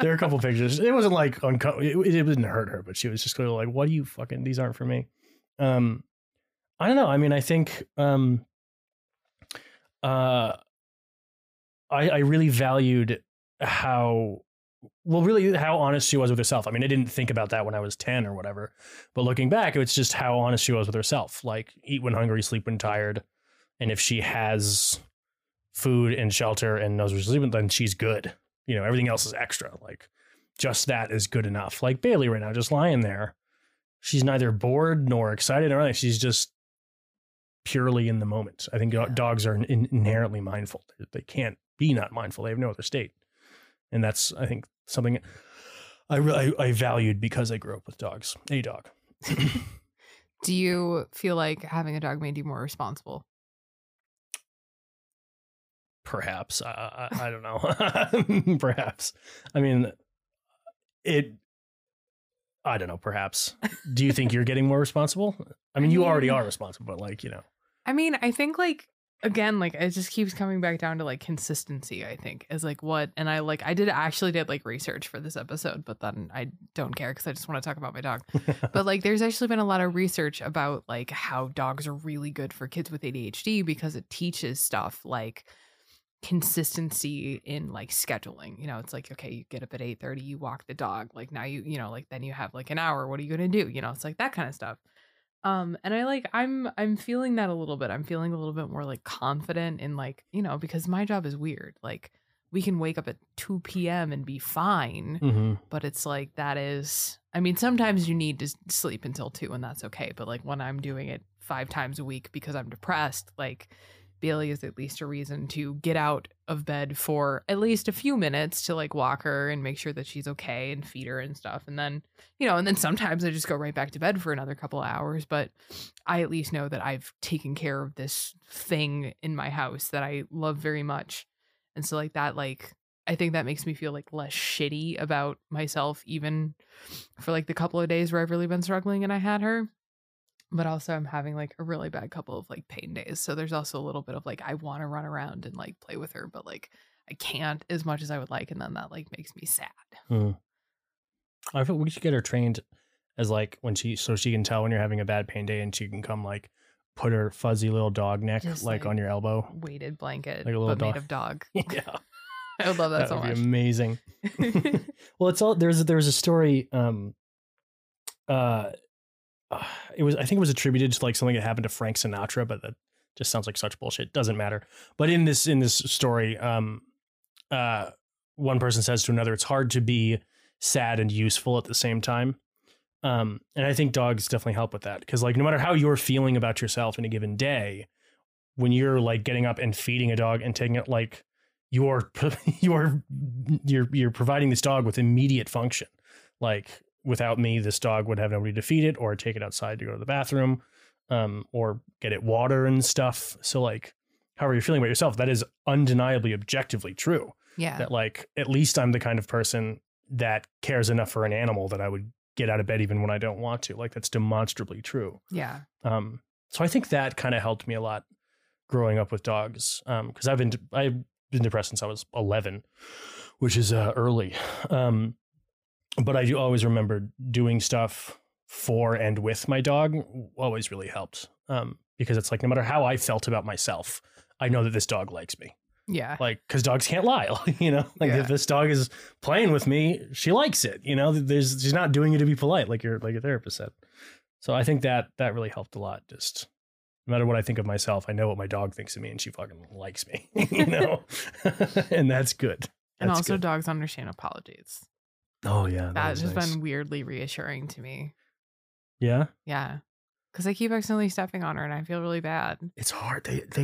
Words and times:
there 0.00 0.10
are 0.10 0.14
a 0.14 0.18
couple 0.18 0.38
pictures. 0.38 0.78
It 0.78 0.92
wasn't 0.92 1.14
like 1.14 1.42
unco- 1.42 1.78
it, 1.78 1.96
it 1.96 2.12
didn't 2.12 2.44
hurt 2.44 2.68
her, 2.68 2.82
but 2.82 2.96
she 2.96 3.08
was 3.08 3.22
just 3.22 3.34
clearly 3.34 3.54
like, 3.54 3.74
"What 3.74 3.88
do 3.88 3.94
you 3.94 4.04
fucking? 4.04 4.44
These 4.44 4.58
aren't 4.58 4.76
for 4.76 4.84
me." 4.84 5.06
Um, 5.58 6.04
I 6.78 6.86
don't 6.86 6.96
know. 6.96 7.06
I 7.06 7.16
mean, 7.16 7.32
I 7.32 7.40
think 7.40 7.84
um, 7.96 8.44
uh, 10.02 10.52
I 11.90 12.08
I 12.08 12.18
really 12.18 12.48
valued 12.48 13.22
how 13.60 14.42
well 15.04 15.22
really 15.22 15.52
how 15.52 15.78
honest 15.78 16.08
she 16.08 16.16
was 16.16 16.30
with 16.30 16.38
herself. 16.38 16.66
I 16.66 16.70
mean, 16.70 16.84
I 16.84 16.86
didn't 16.86 17.10
think 17.10 17.30
about 17.30 17.50
that 17.50 17.64
when 17.64 17.74
I 17.74 17.80
was 17.80 17.96
10 17.96 18.26
or 18.26 18.34
whatever. 18.34 18.72
But 19.14 19.22
looking 19.22 19.48
back, 19.48 19.74
it's 19.76 19.94
just 19.94 20.12
how 20.12 20.38
honest 20.38 20.64
she 20.64 20.72
was 20.72 20.86
with 20.86 20.94
herself. 20.94 21.42
Like 21.44 21.72
eat 21.84 22.02
when 22.02 22.12
hungry, 22.12 22.42
sleep 22.42 22.66
when 22.66 22.78
tired. 22.78 23.22
And 23.80 23.90
if 23.90 24.00
she 24.00 24.20
has 24.20 25.00
food 25.78 26.12
and 26.12 26.34
shelter 26.34 26.76
and 26.76 26.96
knows 26.96 27.12
where 27.12 27.20
she's 27.20 27.28
sleeping, 27.28 27.50
then 27.52 27.68
she's 27.68 27.94
good. 27.94 28.34
You 28.66 28.74
know, 28.74 28.82
everything 28.84 29.08
else 29.08 29.24
is 29.26 29.32
extra. 29.34 29.78
Like 29.80 30.08
just 30.58 30.86
that 30.88 31.12
is 31.12 31.28
good 31.28 31.46
enough. 31.46 31.82
Like 31.82 32.00
Bailey 32.02 32.28
right 32.28 32.40
now, 32.40 32.52
just 32.52 32.72
lying 32.72 33.00
there. 33.00 33.36
She's 34.00 34.24
neither 34.24 34.50
bored 34.50 35.08
nor 35.08 35.32
excited 35.32 35.70
or 35.70 35.80
anything. 35.80 35.94
She's 35.94 36.18
just 36.18 36.50
purely 37.64 38.08
in 38.08 38.18
the 38.18 38.26
moment. 38.26 38.68
I 38.72 38.78
think 38.78 38.92
Yeah. 38.92 39.06
dogs 39.12 39.46
are 39.46 39.54
in- 39.54 39.88
inherently 39.92 40.40
mindful. 40.40 40.84
They 41.12 41.20
can't 41.20 41.58
be 41.78 41.94
not 41.94 42.10
mindful. 42.12 42.44
They 42.44 42.50
have 42.50 42.58
no 42.58 42.70
other 42.70 42.82
state. 42.82 43.12
And 43.92 44.02
that's, 44.02 44.32
I 44.32 44.46
think, 44.46 44.66
something 44.86 45.18
I 46.10 46.16
really 46.16 46.54
I, 46.58 46.64
I 46.64 46.72
valued 46.72 47.20
because 47.20 47.52
I 47.52 47.58
grew 47.58 47.76
up 47.76 47.86
with 47.86 47.98
dogs. 47.98 48.36
A 48.50 48.62
dog. 48.62 48.88
do 50.42 50.54
you 50.54 51.06
feel 51.12 51.36
like 51.36 51.62
having 51.62 51.94
a 51.96 52.00
dog 52.00 52.20
made 52.20 52.36
you 52.38 52.44
more 52.44 52.60
responsible 52.62 53.24
Perhaps. 56.08 56.62
I, 56.62 57.08
I, 57.12 57.26
I 57.26 57.30
don't 57.30 57.42
know. 57.42 58.56
perhaps. 58.58 59.12
I 59.54 59.60
mean, 59.60 59.92
it. 61.04 61.34
I 62.64 62.78
don't 62.78 62.88
know. 62.88 62.96
Perhaps. 62.96 63.56
Do 63.92 64.06
you 64.06 64.12
think 64.12 64.32
you're 64.32 64.44
getting 64.44 64.66
more 64.66 64.80
responsible? 64.80 65.36
I 65.74 65.80
mean, 65.80 65.90
you 65.90 66.06
already 66.06 66.30
are 66.30 66.42
responsible, 66.44 66.86
but 66.86 66.98
like 66.98 67.24
you 67.24 67.30
know, 67.30 67.42
i 67.88 67.92
mean 67.92 68.16
i 68.22 68.30
think 68.30 68.58
like 68.58 68.86
again 69.24 69.58
like 69.58 69.74
it 69.74 69.90
just 69.90 70.12
keeps 70.12 70.32
coming 70.32 70.60
back 70.60 70.78
down 70.78 70.98
to 70.98 71.04
like 71.04 71.18
consistency 71.18 72.04
i 72.04 72.14
think 72.14 72.46
is 72.50 72.62
like 72.62 72.82
what 72.82 73.10
and 73.16 73.28
i 73.28 73.40
like 73.40 73.62
i 73.64 73.74
did 73.74 73.88
actually 73.88 74.30
did 74.30 74.48
like 74.48 74.64
research 74.64 75.08
for 75.08 75.18
this 75.18 75.36
episode 75.36 75.84
but 75.84 75.98
then 75.98 76.30
i 76.32 76.46
don't 76.74 76.94
care 76.94 77.10
because 77.10 77.26
i 77.26 77.32
just 77.32 77.48
want 77.48 77.60
to 77.60 77.66
talk 77.66 77.78
about 77.78 77.94
my 77.94 78.00
dog 78.00 78.22
but 78.72 78.86
like 78.86 79.02
there's 79.02 79.22
actually 79.22 79.48
been 79.48 79.58
a 79.58 79.64
lot 79.64 79.80
of 79.80 79.96
research 79.96 80.40
about 80.40 80.84
like 80.86 81.10
how 81.10 81.48
dogs 81.48 81.88
are 81.88 81.94
really 81.94 82.30
good 82.30 82.52
for 82.52 82.68
kids 82.68 82.90
with 82.92 83.02
ADHD 83.02 83.64
because 83.64 83.96
it 83.96 84.08
teaches 84.08 84.60
stuff 84.60 85.00
like 85.04 85.44
consistency 86.22 87.40
in 87.44 87.72
like 87.72 87.90
scheduling. 87.90 88.58
You 88.60 88.66
know, 88.66 88.78
it's 88.78 88.92
like 88.92 89.10
okay, 89.12 89.30
you 89.30 89.44
get 89.50 89.62
up 89.62 89.74
at 89.74 89.80
8:30, 89.80 90.22
you 90.22 90.38
walk 90.38 90.66
the 90.66 90.74
dog, 90.74 91.10
like 91.14 91.32
now 91.32 91.44
you 91.44 91.62
you 91.64 91.78
know, 91.78 91.90
like 91.90 92.08
then 92.10 92.22
you 92.22 92.32
have 92.32 92.54
like 92.54 92.70
an 92.70 92.78
hour, 92.78 93.06
what 93.08 93.20
are 93.20 93.22
you 93.22 93.36
going 93.36 93.50
to 93.50 93.64
do? 93.64 93.68
You 93.70 93.80
know, 93.80 93.90
it's 93.90 94.04
like 94.04 94.18
that 94.18 94.32
kind 94.32 94.48
of 94.48 94.54
stuff. 94.54 94.78
Um 95.44 95.78
and 95.84 95.94
I 95.94 96.04
like 96.04 96.28
I'm 96.32 96.68
I'm 96.76 96.96
feeling 96.96 97.36
that 97.36 97.48
a 97.50 97.54
little 97.54 97.76
bit. 97.76 97.90
I'm 97.90 98.02
feeling 98.04 98.32
a 98.32 98.38
little 98.38 98.52
bit 98.52 98.68
more 98.70 98.84
like 98.84 99.04
confident 99.04 99.80
in 99.80 99.96
like, 99.96 100.24
you 100.32 100.42
know, 100.42 100.58
because 100.58 100.88
my 100.88 101.04
job 101.04 101.26
is 101.26 101.36
weird. 101.36 101.76
Like 101.82 102.10
we 102.50 102.62
can 102.62 102.78
wake 102.78 102.98
up 102.98 103.08
at 103.08 103.16
2 103.36 103.88
p.m. 103.88 104.12
and 104.12 104.24
be 104.26 104.38
fine. 104.38 105.22
hmm 105.22 105.54
But 105.70 105.84
it's 105.84 106.04
like 106.06 106.34
that 106.36 106.56
is, 106.56 107.18
I 107.34 107.40
mean, 107.40 107.56
sometimes 107.56 108.08
you 108.08 108.14
need 108.14 108.38
to 108.40 108.48
sleep 108.68 109.04
until 109.04 109.30
two 109.30 109.52
and 109.52 109.62
that's 109.62 109.84
okay. 109.84 110.12
But 110.16 110.26
like 110.28 110.44
when 110.44 110.60
I'm 110.60 110.80
doing 110.80 111.08
it 111.08 111.22
five 111.38 111.68
times 111.68 111.98
a 111.98 112.04
week 112.04 112.32
because 112.32 112.56
I'm 112.56 112.68
depressed, 112.70 113.30
like 113.38 113.68
Bailey 114.20 114.50
is 114.50 114.64
at 114.64 114.76
least 114.76 115.00
a 115.00 115.06
reason 115.06 115.46
to 115.48 115.74
get 115.76 115.96
out 115.96 116.28
of 116.46 116.64
bed 116.64 116.96
for 116.96 117.44
at 117.48 117.58
least 117.58 117.88
a 117.88 117.92
few 117.92 118.16
minutes 118.16 118.62
to 118.66 118.74
like 118.74 118.94
walk 118.94 119.22
her 119.22 119.50
and 119.50 119.62
make 119.62 119.78
sure 119.78 119.92
that 119.92 120.06
she's 120.06 120.28
okay 120.28 120.72
and 120.72 120.86
feed 120.86 121.06
her 121.06 121.20
and 121.20 121.36
stuff. 121.36 121.64
And 121.66 121.78
then, 121.78 122.02
you 122.38 122.48
know, 122.48 122.56
and 122.56 122.66
then 122.66 122.76
sometimes 122.76 123.24
I 123.24 123.30
just 123.30 123.48
go 123.48 123.56
right 123.56 123.74
back 123.74 123.92
to 123.92 123.98
bed 123.98 124.20
for 124.20 124.32
another 124.32 124.54
couple 124.54 124.80
of 124.80 124.88
hours. 124.88 125.24
But 125.24 125.50
I 126.06 126.22
at 126.22 126.30
least 126.30 126.52
know 126.52 126.68
that 126.68 126.84
I've 126.84 127.12
taken 127.20 127.54
care 127.54 127.82
of 127.82 127.94
this 127.94 128.34
thing 128.50 129.14
in 129.22 129.36
my 129.36 129.50
house 129.50 129.88
that 129.88 130.02
I 130.02 130.24
love 130.30 130.56
very 130.56 130.82
much. 130.82 131.26
And 131.76 131.86
so, 131.86 131.96
like, 131.96 132.14
that, 132.14 132.34
like, 132.34 132.72
I 133.08 133.14
think 133.14 133.32
that 133.32 133.46
makes 133.46 133.64
me 133.64 133.72
feel 133.72 133.92
like 133.92 134.12
less 134.12 134.32
shitty 134.32 135.00
about 135.00 135.38
myself, 135.48 136.02
even 136.04 136.54
for 137.20 137.32
like 137.32 137.46
the 137.46 137.54
couple 137.54 137.80
of 137.80 137.88
days 137.88 138.12
where 138.12 138.20
I've 138.20 138.30
really 138.30 138.46
been 138.46 138.60
struggling 138.60 139.02
and 139.02 139.12
I 139.12 139.16
had 139.16 139.40
her. 139.40 139.68
But 140.50 140.66
also, 140.66 140.94
I'm 140.94 141.04
having 141.04 141.34
like 141.34 141.54
a 141.58 141.62
really 141.62 141.90
bad 141.90 142.10
couple 142.10 142.38
of 142.38 142.48
like 142.48 142.66
pain 142.68 142.94
days. 142.94 143.20
So 143.20 143.34
there's 143.34 143.52
also 143.52 143.78
a 143.78 143.84
little 143.84 144.02
bit 144.02 144.14
of 144.14 144.24
like, 144.24 144.40
I 144.44 144.54
want 144.54 144.80
to 144.82 144.86
run 144.86 145.04
around 145.04 145.44
and 145.44 145.54
like 145.56 145.76
play 145.80 145.96
with 145.96 146.12
her, 146.12 146.26
but 146.26 146.46
like 146.46 146.70
I 147.10 147.14
can't 147.14 147.62
as 147.68 147.84
much 147.84 148.00
as 148.02 148.10
I 148.10 148.18
would 148.18 148.30
like. 148.30 148.50
And 148.50 148.60
then 148.60 148.74
that 148.74 148.90
like 148.90 149.08
makes 149.16 149.30
me 149.36 149.42
sad. 149.46 149.68
Hmm. 150.08 150.30
I 151.54 151.64
feel 151.64 151.76
we 151.76 151.90
should 151.90 152.02
get 152.02 152.12
her 152.14 152.20
trained 152.20 152.60
as 153.18 153.30
like 153.30 153.58
when 153.62 153.74
she 153.74 153.96
so 153.96 154.16
she 154.16 154.32
can 154.32 154.44
tell 154.44 154.62
when 154.62 154.70
you're 154.70 154.80
having 154.80 155.00
a 155.00 155.04
bad 155.04 155.28
pain 155.28 155.44
day 155.44 155.60
and 155.60 155.74
she 155.74 155.88
can 155.88 156.02
come 156.02 156.24
like 156.24 156.50
put 156.96 157.12
her 157.12 157.30
fuzzy 157.30 157.68
little 157.70 157.90
dog 157.90 158.22
neck 158.22 158.44
like, 158.44 158.62
like, 158.62 158.86
on 158.86 158.96
your 158.98 159.08
elbow. 159.08 159.46
Weighted 159.52 159.98
blanket, 159.98 160.44
Like 160.46 160.54
a 160.54 160.58
little 160.58 160.74
dog. 160.76 160.94
made 160.94 160.96
of 160.96 161.08
dog. 161.08 161.44
yeah, 161.54 161.96
I 162.60 162.68
would 162.68 162.78
love 162.78 162.90
that, 162.90 163.00
that 163.00 163.08
so 163.08 163.16
would 163.16 163.22
be 163.22 163.28
much. 163.28 163.38
amazing. 163.38 163.98
Well, 165.20 165.28
it's 165.30 165.42
all 165.42 165.54
there's 165.54 165.84
there's 165.84 166.06
a 166.06 166.12
story. 166.12 166.68
Um, 166.72 167.14
uh, 168.28 168.70
uh, 169.50 169.62
it 169.96 170.02
was 170.02 170.16
I 170.16 170.24
think 170.24 170.38
it 170.38 170.40
was 170.40 170.50
attributed 170.50 170.92
to 170.92 171.04
like 171.04 171.16
something 171.16 171.36
that 171.36 171.42
happened 171.42 171.64
to 171.64 171.68
Frank 171.68 171.96
Sinatra, 171.96 172.46
but 172.46 172.62
that 172.62 172.74
just 173.16 173.30
sounds 173.30 173.46
like 173.46 173.56
such 173.56 173.78
bullshit. 173.78 174.12
Doesn't 174.12 174.36
matter. 174.36 174.62
But 174.96 175.10
in 175.10 175.24
this 175.24 175.46
in 175.46 175.58
this 175.58 175.74
story, 175.74 176.36
um, 176.38 176.82
uh, 177.50 177.90
one 178.36 178.58
person 178.58 178.82
says 178.82 179.02
to 179.04 179.12
another, 179.12 179.32
"It's 179.32 179.44
hard 179.44 179.70
to 179.72 179.80
be 179.80 180.18
sad 180.60 181.00
and 181.00 181.10
useful 181.10 181.58
at 181.58 181.64
the 181.64 181.74
same 181.74 182.00
time." 182.00 182.36
Um, 183.02 183.40
and 183.54 183.64
I 183.64 183.74
think 183.74 183.92
dogs 183.92 184.26
definitely 184.26 184.54
help 184.54 184.72
with 184.72 184.82
that 184.82 185.00
because 185.00 185.22
like 185.22 185.36
no 185.36 185.44
matter 185.44 185.58
how 185.58 185.72
you're 185.74 185.96
feeling 185.96 186.36
about 186.36 186.60
yourself 186.60 186.98
in 186.98 187.04
a 187.04 187.08
given 187.08 187.36
day, 187.36 187.86
when 188.56 188.72
you're 188.72 189.00
like 189.00 189.22
getting 189.22 189.46
up 189.46 189.58
and 189.58 189.76
feeding 189.76 190.10
a 190.10 190.16
dog 190.16 190.42
and 190.42 190.54
taking 190.54 190.76
it 190.76 190.88
like 190.88 191.24
you're 191.70 192.10
you're 192.60 193.02
you're 193.64 193.88
you're 193.92 194.10
providing 194.10 194.50
this 194.50 194.60
dog 194.60 194.84
with 194.84 194.98
immediate 194.98 195.48
function. 195.48 195.88
Like 196.40 196.82
without 197.08 197.38
me, 197.38 197.58
this 197.58 197.80
dog 197.80 198.06
would 198.06 198.18
have 198.18 198.30
nobody 198.30 198.52
to 198.52 198.62
feed 198.62 198.84
it 198.84 198.96
or 198.98 199.16
take 199.16 199.34
it 199.34 199.42
outside 199.42 199.78
to 199.78 199.86
go 199.86 199.92
to 199.92 199.98
the 199.98 200.06
bathroom, 200.06 200.62
um, 201.08 201.44
or 201.52 201.80
get 202.00 202.12
it 202.12 202.22
water 202.22 202.66
and 202.66 202.84
stuff. 202.84 203.36
So 203.40 203.62
like, 203.62 203.94
however 204.36 204.52
you're 204.54 204.60
feeling 204.62 204.80
about 204.80 204.88
yourself, 204.90 205.16
that 205.16 205.28
is 205.28 205.42
undeniably 205.66 206.34
objectively 206.34 206.92
true. 206.94 207.32
yeah. 207.56 207.78
That 207.78 207.90
like 207.90 208.28
at 208.36 208.48
least 208.48 208.78
I'm 208.78 208.92
the 208.92 209.00
kind 209.00 209.18
of 209.18 209.26
person 209.26 209.80
that 210.10 210.46
cares 210.62 210.90
enough 210.90 211.10
for 211.10 211.24
an 211.24 211.32
animal 211.32 211.66
that 211.68 211.80
I 211.80 211.88
would 211.88 212.12
get 212.36 212.48
out 212.50 212.60
of 212.60 212.66
bed 212.66 212.80
even 212.82 213.00
when 213.00 213.10
I 213.10 213.18
don't 213.18 213.38
want 213.38 213.62
to. 213.62 213.76
Like 213.76 213.94
that's 213.94 214.08
demonstrably 214.10 214.80
true. 214.82 215.20
Yeah. 215.30 215.60
Um, 215.82 216.20
so 216.50 216.62
I 216.62 216.68
think 216.68 216.90
that 216.90 217.16
kind 217.16 217.34
of 217.34 217.42
helped 217.42 217.66
me 217.66 217.74
a 217.74 217.80
lot 217.80 218.04
growing 218.68 218.98
up 218.98 219.10
with 219.12 219.22
dogs. 219.22 219.82
Um, 219.86 220.12
cause 220.12 220.28
I've 220.28 220.38
been, 220.38 220.52
I've 220.72 220.96
been 221.30 221.42
depressed 221.42 221.70
since 221.70 221.82
I 221.82 221.86
was 221.86 222.04
11, 222.14 222.64
which 223.38 223.56
is 223.56 223.72
uh, 223.72 223.92
early. 223.96 224.34
Um, 224.70 225.14
but 226.04 226.16
I 226.16 226.24
do 226.24 226.38
always 226.38 226.64
remember 226.64 227.08
doing 227.30 227.60
stuff 227.60 228.18
for 228.46 228.94
and 228.94 229.18
with 229.18 229.46
my 229.48 229.60
dog 229.60 229.94
always 230.36 230.70
really 230.70 230.88
helped. 230.88 231.28
Um, 231.48 231.78
because 231.98 232.16
it's 232.16 232.30
like, 232.30 232.42
no 232.42 232.48
matter 232.48 232.62
how 232.62 232.84
I 232.84 232.96
felt 232.96 233.26
about 233.28 233.44
myself, 233.44 234.00
I 234.40 234.48
know 234.48 234.62
that 234.64 234.70
this 234.72 234.86
dog 234.86 235.10
likes 235.10 235.38
me. 235.38 235.54
Yeah. 235.88 236.16
Like, 236.20 236.40
cause 236.48 236.62
dogs 236.62 236.86
can't 236.86 237.04
lie, 237.04 237.28
you 237.58 237.70
know, 237.70 237.86
like 237.98 238.08
Yeah. 238.10 238.20
if 238.20 238.28
this 238.28 238.46
dog 238.46 238.70
is 238.70 238.90
playing 239.22 239.50
with 239.52 239.66
me, 239.66 240.00
she 240.12 240.32
likes 240.32 240.64
it, 240.64 240.80
you 240.84 240.94
know, 240.94 241.12
there's, 241.12 241.60
she's 241.62 241.72
not 241.72 241.92
doing 241.92 242.12
it 242.12 242.18
to 242.18 242.26
be 242.26 242.36
polite, 242.36 242.68
like 242.68 242.82
your, 242.82 242.98
like 243.00 243.12
your 243.12 243.22
therapist 243.22 243.56
said. 243.56 243.70
So 244.40 244.54
I 244.54 244.62
think 244.64 244.82
that 244.82 245.06
that 245.18 245.34
really 245.34 245.48
helped 245.48 245.74
a 245.74 245.78
lot. 245.80 246.02
Just 246.08 246.46
no 247.06 247.12
matter 247.12 247.26
what 247.26 247.36
I 247.36 247.42
think 247.42 247.58
of 247.58 247.66
myself, 247.66 248.04
I 248.08 248.12
know 248.12 248.28
what 248.28 248.38
my 248.38 248.46
dog 248.46 248.74
thinks 248.74 248.94
of 248.96 249.02
me, 249.02 249.08
and 249.10 249.20
she 249.20 249.30
fucking 249.30 249.66
likes 249.72 250.06
me, 250.06 250.28
you 250.52 250.66
know, 250.66 251.02
and 251.90 252.08
that's 252.10 252.34
good. 252.34 252.66
and 253.00 253.10
also, 253.10 253.34
good. 253.34 253.40
dogs 253.40 253.66
understand 253.66 254.08
apologies. 254.10 254.84
Oh 255.44 255.66
yeah, 255.66 255.92
That 255.94 256.12
is 256.12 256.20
just 256.20 256.34
nice. 256.34 256.50
been 256.50 256.60
weirdly 256.60 257.02
reassuring 257.02 257.68
to 257.68 257.80
me. 257.80 258.14
yeah. 259.00 259.26
Yeah. 259.46 259.78
Because 260.32 260.46
I 260.46 260.54
keep 260.54 260.70
accidentally 260.70 261.08
stepping 261.08 261.42
on 261.42 261.56
her 261.56 261.64
and 261.64 261.72
I 261.72 261.82
feel 261.82 262.00
really 262.00 262.20
bad. 262.20 262.58
It's 262.76 262.90
hard. 262.90 263.24
They 263.24 263.40
they 263.50 263.62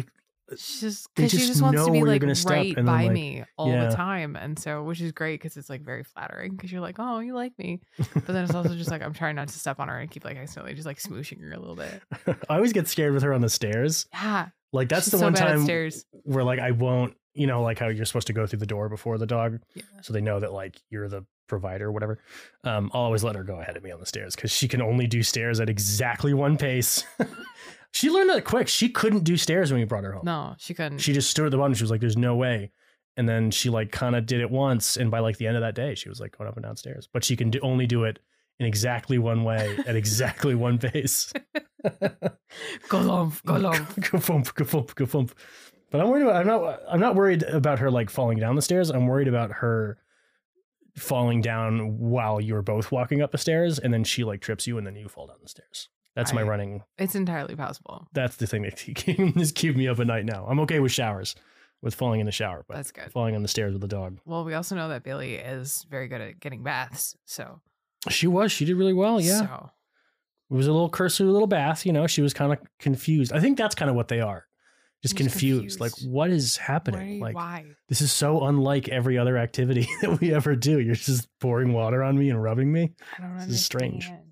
uh, 0.50 0.56
She's 0.56 0.80
just 0.80 1.08
They 1.14 1.24
because 1.24 1.30
she 1.32 1.36
just 1.38 1.48
just 1.48 1.62
wants 1.62 1.84
to 1.84 1.90
be 1.92 2.02
like 2.02 2.22
right 2.46 2.74
by 2.76 3.04
like- 3.04 3.12
me 3.12 3.44
all 3.56 3.68
yeah. 3.70 3.88
the 3.90 3.94
time, 3.96 4.34
and 4.36 4.58
so 4.58 4.82
which 4.82 5.00
is 5.00 5.12
great 5.12 5.40
because 5.40 5.56
it's 5.56 5.70
like 5.70 5.82
very 5.82 6.02
flattering 6.04 6.52
because 6.56 6.72
you're 6.72 6.80
like, 6.80 6.96
oh, 6.98 7.20
you 7.20 7.34
like 7.34 7.52
me, 7.58 7.80
but 8.14 8.26
then 8.26 8.44
it's 8.44 8.54
also 8.54 8.74
just 8.74 8.90
like 8.90 9.02
I'm 9.02 9.12
trying 9.14 9.36
not 9.36 9.48
to 9.48 9.58
step 9.58 9.78
on 9.78 9.88
her 9.88 9.98
and 9.98 10.10
keep 10.10 10.24
like 10.24 10.36
accidentally 10.36 10.74
just 10.74 10.86
like 10.86 10.98
smooshing 10.98 11.40
her 11.42 11.52
a 11.52 11.58
little 11.58 11.76
bit. 11.76 12.02
I 12.48 12.56
always 12.56 12.72
get 12.72 12.88
scared 12.88 13.12
with 13.14 13.22
her 13.22 13.32
on 13.32 13.40
the 13.42 13.48
stairs. 13.50 14.06
Yeah, 14.12 14.48
Like 14.72 14.88
that's 14.88 15.04
she's 15.04 15.12
the 15.12 15.18
so 15.18 15.24
one 15.24 15.34
time 15.34 15.62
stairs. 15.62 16.04
where 16.24 16.44
like 16.44 16.58
I 16.60 16.72
won't, 16.72 17.14
you 17.34 17.46
know, 17.46 17.62
like 17.62 17.78
how 17.78 17.88
you're 17.88 18.04
supposed 18.06 18.26
to 18.28 18.32
go 18.32 18.46
through 18.46 18.58
the 18.60 18.66
door 18.66 18.88
before 18.88 19.16
the 19.18 19.26
dog, 19.26 19.60
Yeah. 19.74 19.82
so 20.02 20.12
they 20.12 20.20
know 20.22 20.40
that 20.40 20.52
like 20.52 20.80
you're 20.90 21.08
the 21.08 21.24
provider 21.46 21.86
or 21.86 21.92
whatever. 21.92 22.18
Um, 22.64 22.90
I'll 22.94 23.02
always 23.02 23.24
let 23.24 23.36
her 23.36 23.44
go 23.44 23.60
ahead 23.60 23.76
of 23.76 23.82
me 23.82 23.90
on 23.90 24.00
the 24.00 24.06
stairs 24.06 24.34
because 24.34 24.50
she 24.50 24.68
can 24.68 24.82
only 24.82 25.06
do 25.06 25.22
stairs 25.22 25.60
at 25.60 25.68
exactly 25.68 26.34
one 26.34 26.56
pace. 26.56 27.04
she 27.92 28.10
learned 28.10 28.30
that 28.30 28.44
quick. 28.44 28.68
She 28.68 28.88
couldn't 28.88 29.24
do 29.24 29.36
stairs 29.36 29.70
when 29.70 29.80
we 29.80 29.86
brought 29.86 30.04
her 30.04 30.12
home. 30.12 30.24
No, 30.24 30.54
she 30.58 30.74
couldn't. 30.74 30.98
She 30.98 31.12
just 31.12 31.30
stood 31.30 31.46
at 31.46 31.50
the 31.50 31.58
bottom. 31.58 31.74
She 31.74 31.82
was 31.82 31.90
like, 31.90 32.00
"There's 32.00 32.16
no 32.16 32.34
way." 32.34 32.72
And 33.16 33.28
then 33.28 33.50
she 33.50 33.70
like 33.70 33.92
kind 33.92 34.16
of 34.16 34.26
did 34.26 34.40
it 34.40 34.50
once, 34.50 34.96
and 34.96 35.10
by 35.10 35.20
like 35.20 35.38
the 35.38 35.46
end 35.46 35.56
of 35.56 35.62
that 35.62 35.74
day, 35.74 35.94
she 35.94 36.08
was 36.08 36.20
like 36.20 36.36
going 36.36 36.48
up 36.48 36.56
and 36.56 36.64
down 36.64 36.76
stairs. 36.76 37.08
But 37.12 37.24
she 37.24 37.36
can 37.36 37.50
do, 37.50 37.60
only 37.60 37.86
do 37.86 38.04
it 38.04 38.18
in 38.58 38.66
exactly 38.66 39.18
one 39.18 39.44
way 39.44 39.76
at 39.86 39.96
exactly 39.96 40.54
one 40.54 40.78
pace. 40.78 41.32
But 45.90 46.00
I'm 46.00 46.08
worried 46.08 46.22
about. 46.22 46.36
I'm 46.36 46.46
not. 46.46 46.80
I'm 46.88 47.00
not 47.00 47.14
worried 47.14 47.44
about 47.44 47.78
her 47.78 47.90
like 47.90 48.10
falling 48.10 48.38
down 48.38 48.56
the 48.56 48.62
stairs. 48.62 48.90
I'm 48.90 49.06
worried 49.06 49.28
about 49.28 49.52
her 49.52 49.98
falling 50.96 51.40
down 51.40 51.98
while 51.98 52.40
you're 52.40 52.62
both 52.62 52.92
walking 52.92 53.20
up 53.22 53.32
the 53.32 53.38
stairs, 53.38 53.78
and 53.78 53.92
then 53.92 54.04
she 54.04 54.24
like 54.24 54.40
trips 54.40 54.66
you, 54.66 54.78
and 54.78 54.86
then 54.86 54.96
you 54.96 55.08
fall 55.08 55.26
down 55.26 55.36
the 55.42 55.48
stairs. 55.48 55.88
That's 56.14 56.32
my 56.32 56.42
I- 56.42 56.44
running. 56.44 56.82
It's 56.98 57.14
entirely 57.16 57.56
possible. 57.56 58.06
That's 58.12 58.36
the 58.36 58.46
thing 58.46 58.62
that 58.62 58.88
is 59.36 59.52
keep 59.52 59.76
me 59.76 59.88
up 59.88 59.98
at 59.98 60.06
night 60.06 60.24
now. 60.24 60.46
I'm 60.48 60.60
okay 60.60 60.78
with 60.80 60.92
showers, 60.92 61.34
with 61.82 61.94
falling 61.94 62.20
in 62.20 62.26
the 62.26 62.32
shower, 62.32 62.64
but 62.68 62.76
That's 62.76 62.92
good. 62.92 63.10
falling 63.10 63.34
on 63.34 63.42
the 63.42 63.48
stairs 63.48 63.72
with 63.72 63.82
the 63.82 63.88
dog. 63.88 64.18
Well, 64.24 64.44
we 64.44 64.54
also 64.54 64.76
know 64.76 64.88
that 64.90 65.02
Bailey 65.02 65.34
is 65.34 65.84
very 65.90 66.06
good 66.06 66.20
at 66.20 66.38
getting 66.38 66.62
baths. 66.62 67.16
So, 67.24 67.60
She 68.08 68.26
was. 68.28 68.52
She 68.52 68.64
did 68.64 68.76
really 68.76 68.92
well. 68.92 69.20
Yeah. 69.20 69.40
So, 69.40 69.70
It 70.50 70.54
was 70.54 70.68
a 70.68 70.72
little 70.72 70.88
cursory 70.88 71.26
little 71.26 71.48
bath. 71.48 71.84
You 71.84 71.92
know, 71.92 72.06
she 72.06 72.22
was 72.22 72.32
kind 72.32 72.52
of 72.52 72.58
confused. 72.78 73.32
I 73.32 73.40
think 73.40 73.58
that's 73.58 73.74
kind 73.74 73.90
of 73.90 73.96
what 73.96 74.06
they 74.08 74.20
are. 74.20 74.46
Just 75.04 75.16
Just 75.16 75.30
confused. 75.30 75.80
Like, 75.80 75.92
confused. 75.92 76.10
what 76.12 76.30
is 76.30 76.56
why? 76.58 76.64
happening? 76.64 77.20
Like, 77.20 77.34
why? 77.34 77.66
this 77.90 78.00
is 78.00 78.10
so 78.10 78.44
unlike 78.44 78.88
every 78.88 79.18
other 79.18 79.36
activity 79.36 79.86
that 80.00 80.18
we 80.18 80.32
ever 80.32 80.56
do. 80.56 80.80
You're 80.80 80.94
just 80.94 81.28
pouring 81.40 81.74
water 81.74 82.02
on 82.02 82.16
me 82.18 82.30
and 82.30 82.42
rubbing 82.42 82.72
me. 82.72 82.94
I 83.18 83.20
don't 83.20 83.36
This 83.36 83.48
is 83.48 83.64
strange. 83.64 84.06
understand. 84.06 84.30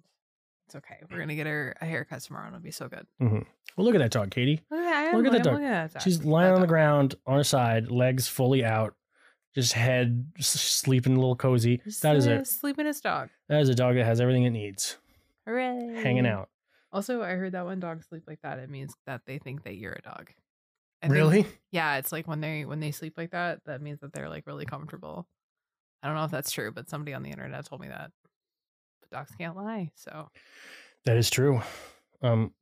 It's 0.66 0.76
okay. 0.76 0.96
We're 1.10 1.18
gonna 1.18 1.34
get 1.34 1.46
her 1.46 1.74
a 1.82 1.84
haircut 1.84 2.22
tomorrow, 2.22 2.46
and 2.46 2.54
it'll 2.56 2.64
be 2.64 2.70
so 2.70 2.88
good. 2.88 3.06
Mm-hmm. 3.20 3.40
Well, 3.76 3.84
look 3.84 3.94
at 3.94 3.98
that 3.98 4.12
dog, 4.12 4.30
Katie. 4.30 4.62
Look 4.70 4.80
at 4.80 4.84
that! 4.84 5.12
I 5.14 5.16
Look 5.18 5.26
at 5.26 5.32
that 5.32 5.42
dog. 5.42 5.52
looking 5.54 5.68
at 5.68 5.92
that 5.92 6.00
She's 6.02 6.24
lying 6.24 6.48
That 6.48 6.54
on 6.54 6.60
the 6.62 6.66
dog. 6.66 6.68
ground 6.70 7.14
on 7.26 7.36
her 7.36 7.44
side, 7.44 7.90
legs 7.90 8.26
fully 8.26 8.64
out, 8.64 8.94
just 9.54 9.74
head 9.74 10.24
sleeping 10.40 11.12
a 11.12 11.16
little 11.20 11.36
cozy. 11.36 11.82
Just 11.84 12.00
That 12.00 12.16
is 12.16 12.26
a 12.26 12.42
sleeping 12.46 12.86
his 12.86 13.02
dog. 13.02 13.28
that 13.50 13.60
is 13.60 13.68
a 13.68 13.74
dog 13.74 13.96
that 13.96 14.06
has 14.06 14.22
everything 14.22 14.44
it 14.44 14.50
needs, 14.50 14.96
Hooray! 15.46 16.00
hanging 16.02 16.26
out. 16.26 16.48
Also, 16.90 17.22
I 17.22 17.32
heard 17.32 17.52
that 17.52 17.66
when 17.66 17.78
dogs 17.80 18.06
sleep 18.06 18.22
like 18.26 18.40
that, 18.42 18.58
it 18.58 18.70
means 18.70 18.94
that 19.06 19.22
they 19.26 19.36
think 19.36 19.64
that 19.64 19.74
you're 19.76 19.92
a 19.92 20.00
dog. 20.02 20.30
I 21.02 21.06
think- 21.06 21.14
Really? 21.14 21.46
yeah, 21.72 21.96
it's 21.96 22.12
like 22.12 22.28
when 22.28 22.40
they 22.40 22.64
when 22.64 22.80
they 22.80 22.90
sleep 22.92 23.14
like 23.16 23.32
that, 23.32 23.60
that 23.66 23.82
means 23.82 24.00
that 24.00 24.12
they're 24.12 24.28
like 24.28 24.46
really 24.46 24.64
comfortable. 24.66 25.26
I 26.02 26.06
don't 26.08 26.16
know 26.16 26.24
if 26.24 26.30
that's 26.30 26.50
true, 26.50 26.70
but 26.72 26.88
somebody 26.88 27.12
on 27.14 27.22
the 27.22 27.30
internet 27.30 27.64
told 27.66 27.80
me 27.80 27.88
that. 27.88 28.10
But 29.00 29.10
dogs 29.10 29.30
can't 29.36 29.56
lie, 29.56 29.90
so 29.94 30.28
That 31.04 31.16
is 31.16 31.28
true. 31.30 31.60
Um, 32.22 32.52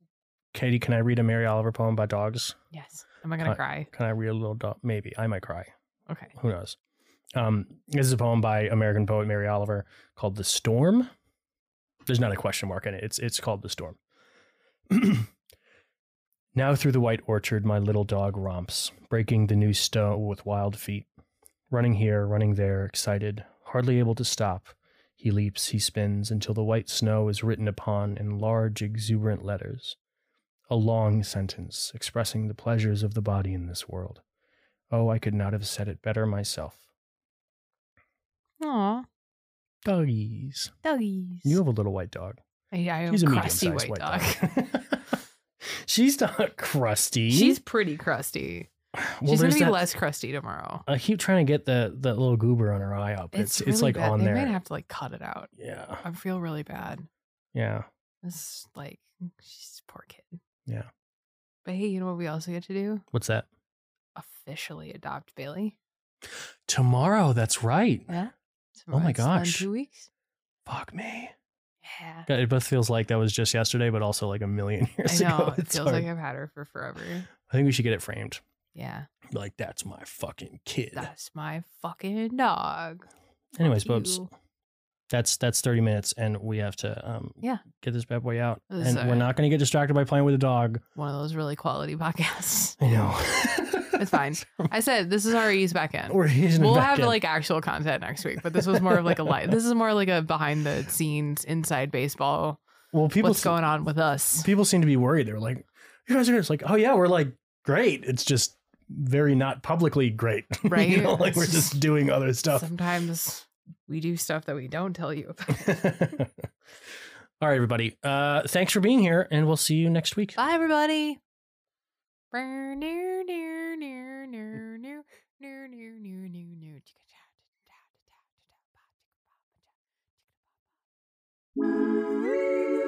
Katie, 0.53 0.79
can 0.79 0.93
I 0.93 0.97
read 0.99 1.19
a 1.19 1.23
Mary 1.23 1.45
Oliver 1.45 1.71
poem 1.71 1.93
about 1.93 2.09
dogs? 2.09 2.55
yes. 2.71 3.05
Am 3.23 3.31
I 3.31 3.37
gonna 3.37 3.51
Uh, 3.51 3.55
cry? 3.55 3.87
Can 3.91 4.05
I 4.07 4.09
read 4.09 4.29
a 4.29 4.33
little 4.33 4.55
dog? 4.55 4.77
Maybe 4.81 5.13
I 5.17 5.27
might 5.27 5.43
cry. 5.43 5.65
Okay. 6.09 6.27
Who 6.39 6.49
knows? 6.49 6.77
Um, 7.35 7.67
this 7.87 8.05
is 8.07 8.11
a 8.11 8.17
poem 8.17 8.41
by 8.41 8.61
American 8.67 9.05
poet 9.05 9.27
Mary 9.27 9.47
Oliver 9.47 9.85
called 10.15 10.35
"The 10.35 10.43
Storm." 10.43 11.09
There's 12.07 12.19
not 12.19 12.31
a 12.31 12.35
question 12.35 12.67
mark 12.67 12.85
in 12.87 12.93
it. 12.95 13.03
It's 13.03 13.19
it's 13.19 13.39
called 13.39 13.61
"The 13.61 13.69
Storm." 13.69 13.97
now 16.55 16.75
through 16.75 16.91
the 16.91 16.99
white 17.01 17.21
orchard, 17.27 17.65
my 17.65 17.79
little 17.79 18.03
dog 18.03 18.35
romps, 18.37 18.91
breaking 19.09 19.47
the 19.47 19.55
new 19.55 19.73
snow 19.73 20.17
with 20.17 20.45
wild 20.45 20.77
feet. 20.77 21.05
Running 21.69 21.93
here, 21.95 22.25
running 22.25 22.55
there, 22.55 22.85
excited, 22.85 23.45
hardly 23.67 23.99
able 23.99 24.15
to 24.15 24.25
stop. 24.25 24.67
He 25.15 25.31
leaps, 25.31 25.69
he 25.69 25.79
spins, 25.79 26.31
until 26.31 26.53
the 26.53 26.63
white 26.63 26.89
snow 26.89 27.27
is 27.29 27.43
written 27.43 27.67
upon 27.67 28.17
in 28.17 28.39
large, 28.39 28.81
exuberant 28.81 29.45
letters. 29.45 29.95
A 30.69 30.75
long 30.75 31.23
sentence 31.23 31.91
expressing 31.93 32.47
the 32.47 32.53
pleasures 32.53 33.03
of 33.03 33.13
the 33.13 33.21
body 33.21 33.53
in 33.53 33.67
this 33.67 33.87
world. 33.87 34.21
Oh, 34.91 35.09
I 35.09 35.19
could 35.19 35.33
not 35.33 35.53
have 35.53 35.67
said 35.67 35.87
it 35.87 36.01
better 36.01 36.25
myself. 36.25 36.75
Aw, 38.63 39.03
Doggies. 39.83 40.71
doggies. 40.83 41.39
You 41.43 41.57
have 41.57 41.67
a 41.67 41.71
little 41.71 41.93
white 41.93 42.11
dog. 42.11 42.37
yeah, 42.71 42.95
I 42.95 42.99
have 43.01 43.11
She's 43.13 43.23
a 43.23 43.27
crusty 43.27 43.67
sized 43.67 43.89
white, 43.89 43.89
white 43.89 43.99
dog. 43.99 44.65
dog. 44.81 45.00
She's 45.91 46.21
not 46.21 46.55
crusty. 46.57 47.29
She's 47.31 47.59
pretty 47.59 47.97
crusty. 47.97 48.69
well, 48.93 49.03
She's 49.27 49.41
gonna 49.41 49.53
be 49.53 49.59
that- 49.59 49.71
less 49.71 49.93
crusty 49.93 50.31
tomorrow. 50.31 50.83
I 50.87 50.97
keep 50.97 51.19
trying 51.19 51.45
to 51.45 51.51
get 51.51 51.65
the 51.65 51.93
that 51.99 52.17
little 52.17 52.37
goober 52.37 52.71
on 52.71 52.79
her 52.81 52.95
eye 52.95 53.13
up. 53.15 53.35
It's 53.37 53.59
it's, 53.59 53.67
really 53.67 53.81
like 53.81 53.95
bad. 53.95 54.11
on 54.11 54.19
they 54.19 54.25
there. 54.25 54.35
might 54.35 54.47
have 54.47 54.63
to 54.65 54.73
like 54.73 54.87
cut 54.87 55.11
it 55.13 55.21
out. 55.21 55.49
yeah, 55.57 55.97
I 56.05 56.11
feel 56.11 56.39
really 56.39 56.63
bad. 56.63 57.05
yeah. 57.53 57.83
it's 58.23 58.65
like 58.75 58.99
she's 59.41 59.81
a 59.87 59.91
poor 59.91 60.05
kid. 60.07 60.39
Yeah. 60.65 60.83
But 61.65 61.73
hey, 61.75 61.87
you 61.87 61.99
know 61.99 62.05
what 62.07 62.17
we 62.17 62.27
also 62.27 62.51
get 62.51 62.63
to 62.63 62.73
do? 62.73 63.01
What's 63.11 63.27
that? 63.27 63.47
Officially 64.15 64.91
adopt 64.93 65.35
Bailey. 65.35 65.77
Tomorrow. 66.67 67.33
That's 67.33 67.63
right. 67.63 68.01
Yeah. 68.09 68.29
Oh 68.89 68.99
my 68.99 69.01
Tomorrow. 69.01 69.09
It's 69.09 69.17
done 69.19 69.37
gosh. 69.39 69.59
Two 69.59 69.71
weeks. 69.71 70.09
Fuck 70.65 70.93
me. 70.93 71.29
Yeah. 71.99 72.23
God, 72.27 72.39
It 72.39 72.49
both 72.49 72.65
feels 72.65 72.89
like 72.89 73.07
that 73.07 73.17
was 73.17 73.33
just 73.33 73.53
yesterday, 73.53 73.89
but 73.89 74.01
also 74.01 74.27
like 74.27 74.41
a 74.41 74.47
million 74.47 74.87
years 74.97 75.19
ago. 75.19 75.29
I 75.29 75.37
know. 75.37 75.43
ago. 75.47 75.53
It 75.57 75.67
feels 75.67 75.89
hard. 75.89 75.93
like 76.03 76.05
I've 76.11 76.17
had 76.17 76.35
her 76.35 76.49
for 76.53 76.65
forever. 76.65 76.99
I 77.49 77.53
think 77.53 77.65
we 77.65 77.71
should 77.71 77.83
get 77.83 77.93
it 77.93 78.01
framed. 78.01 78.39
Yeah. 78.73 79.03
Like 79.33 79.53
that's 79.57 79.85
my 79.85 80.01
fucking 80.05 80.59
kid. 80.65 80.91
That's 80.93 81.29
my 81.33 81.63
fucking 81.81 82.35
dog. 82.37 83.05
Anyways, 83.59 83.83
folks, 83.83 84.19
that's 85.09 85.35
that's 85.37 85.59
thirty 85.61 85.81
minutes, 85.81 86.13
and 86.17 86.37
we 86.37 86.59
have 86.59 86.75
to 86.77 87.09
um 87.09 87.31
Yeah. 87.41 87.57
get 87.81 87.93
this 87.93 88.05
bad 88.05 88.23
boy 88.23 88.41
out, 88.41 88.61
This 88.69 88.95
and 88.95 89.09
we're 89.09 89.15
not 89.15 89.35
going 89.35 89.49
to 89.49 89.53
get 89.53 89.59
distracted 89.59 89.93
by 89.93 90.03
playing 90.05 90.23
with 90.25 90.35
a 90.35 90.37
dog. 90.37 90.79
One 90.95 91.09
of 91.09 91.15
those 91.15 91.35
really 91.35 91.55
quality 91.57 91.95
podcasts. 91.97 92.77
I 92.79 92.89
know. 92.89 93.80
It's 93.93 94.11
fine. 94.11 94.35
I 94.71 94.79
said 94.79 95.09
this 95.09 95.25
is 95.25 95.33
our 95.33 95.51
ease 95.51 95.73
back 95.73 95.93
in. 95.93 96.11
We're 96.13 96.27
easing 96.27 96.63
we'll 96.63 96.75
have 96.75 96.99
like 96.99 97.25
actual 97.25 97.61
content 97.61 98.01
next 98.01 98.23
week, 98.25 98.39
but 98.43 98.53
this 98.53 98.65
was 98.65 98.81
more 98.81 98.97
of 98.97 99.05
like 99.05 99.19
a 99.19 99.23
light. 99.23 99.51
This 99.51 99.65
is 99.65 99.73
more 99.73 99.93
like 99.93 100.07
a 100.09 100.21
behind 100.21 100.65
the 100.65 100.83
scenes 100.89 101.43
inside 101.43 101.91
baseball. 101.91 102.59
well, 102.93 103.09
people 103.09 103.29
What's 103.31 103.43
going 103.43 103.63
on 103.63 103.83
with 103.85 103.97
us? 103.97 104.43
people 104.43 104.65
seem 104.65 104.81
to 104.81 104.87
be 104.87 104.97
worried. 104.97 105.27
They're 105.27 105.39
like, 105.39 105.65
"You 106.07 106.15
guys 106.15 106.29
are 106.29 106.37
it's 106.37 106.49
like, 106.49 106.63
oh 106.65 106.75
yeah, 106.75 106.93
we're 106.95 107.07
like 107.07 107.29
great. 107.63 108.03
It's 108.05 108.23
just 108.25 108.55
very 108.89 109.35
not 109.35 109.63
publicly 109.63 110.09
great, 110.09 110.45
Right? 110.63 110.89
you 110.89 111.01
know, 111.01 111.13
like 111.15 111.35
we're 111.35 111.43
It's 111.43 111.53
just 111.53 111.79
doing 111.79 112.09
other 112.09 112.33
stuff. 112.33 112.61
Sometimes 112.61 113.45
we 113.87 113.99
do 113.99 114.17
stuff 114.17 114.45
that 114.45 114.55
we 114.55 114.67
don't 114.67 114.93
tell 114.93 115.13
you 115.13 115.29
about. 115.29 115.69
All 117.41 117.47
right, 117.47 117.55
everybody. 117.55 117.97
Uh, 118.03 118.43
thanks 118.47 118.71
for 118.71 118.81
being 118.81 118.99
here, 118.99 119.27
and 119.31 119.47
we'll 119.47 119.57
see 119.57 119.75
you 119.75 119.89
next 119.89 120.15
week. 120.15 120.35
Bye, 120.35 120.51
everybody. 120.53 121.19
Woo! 122.33 122.71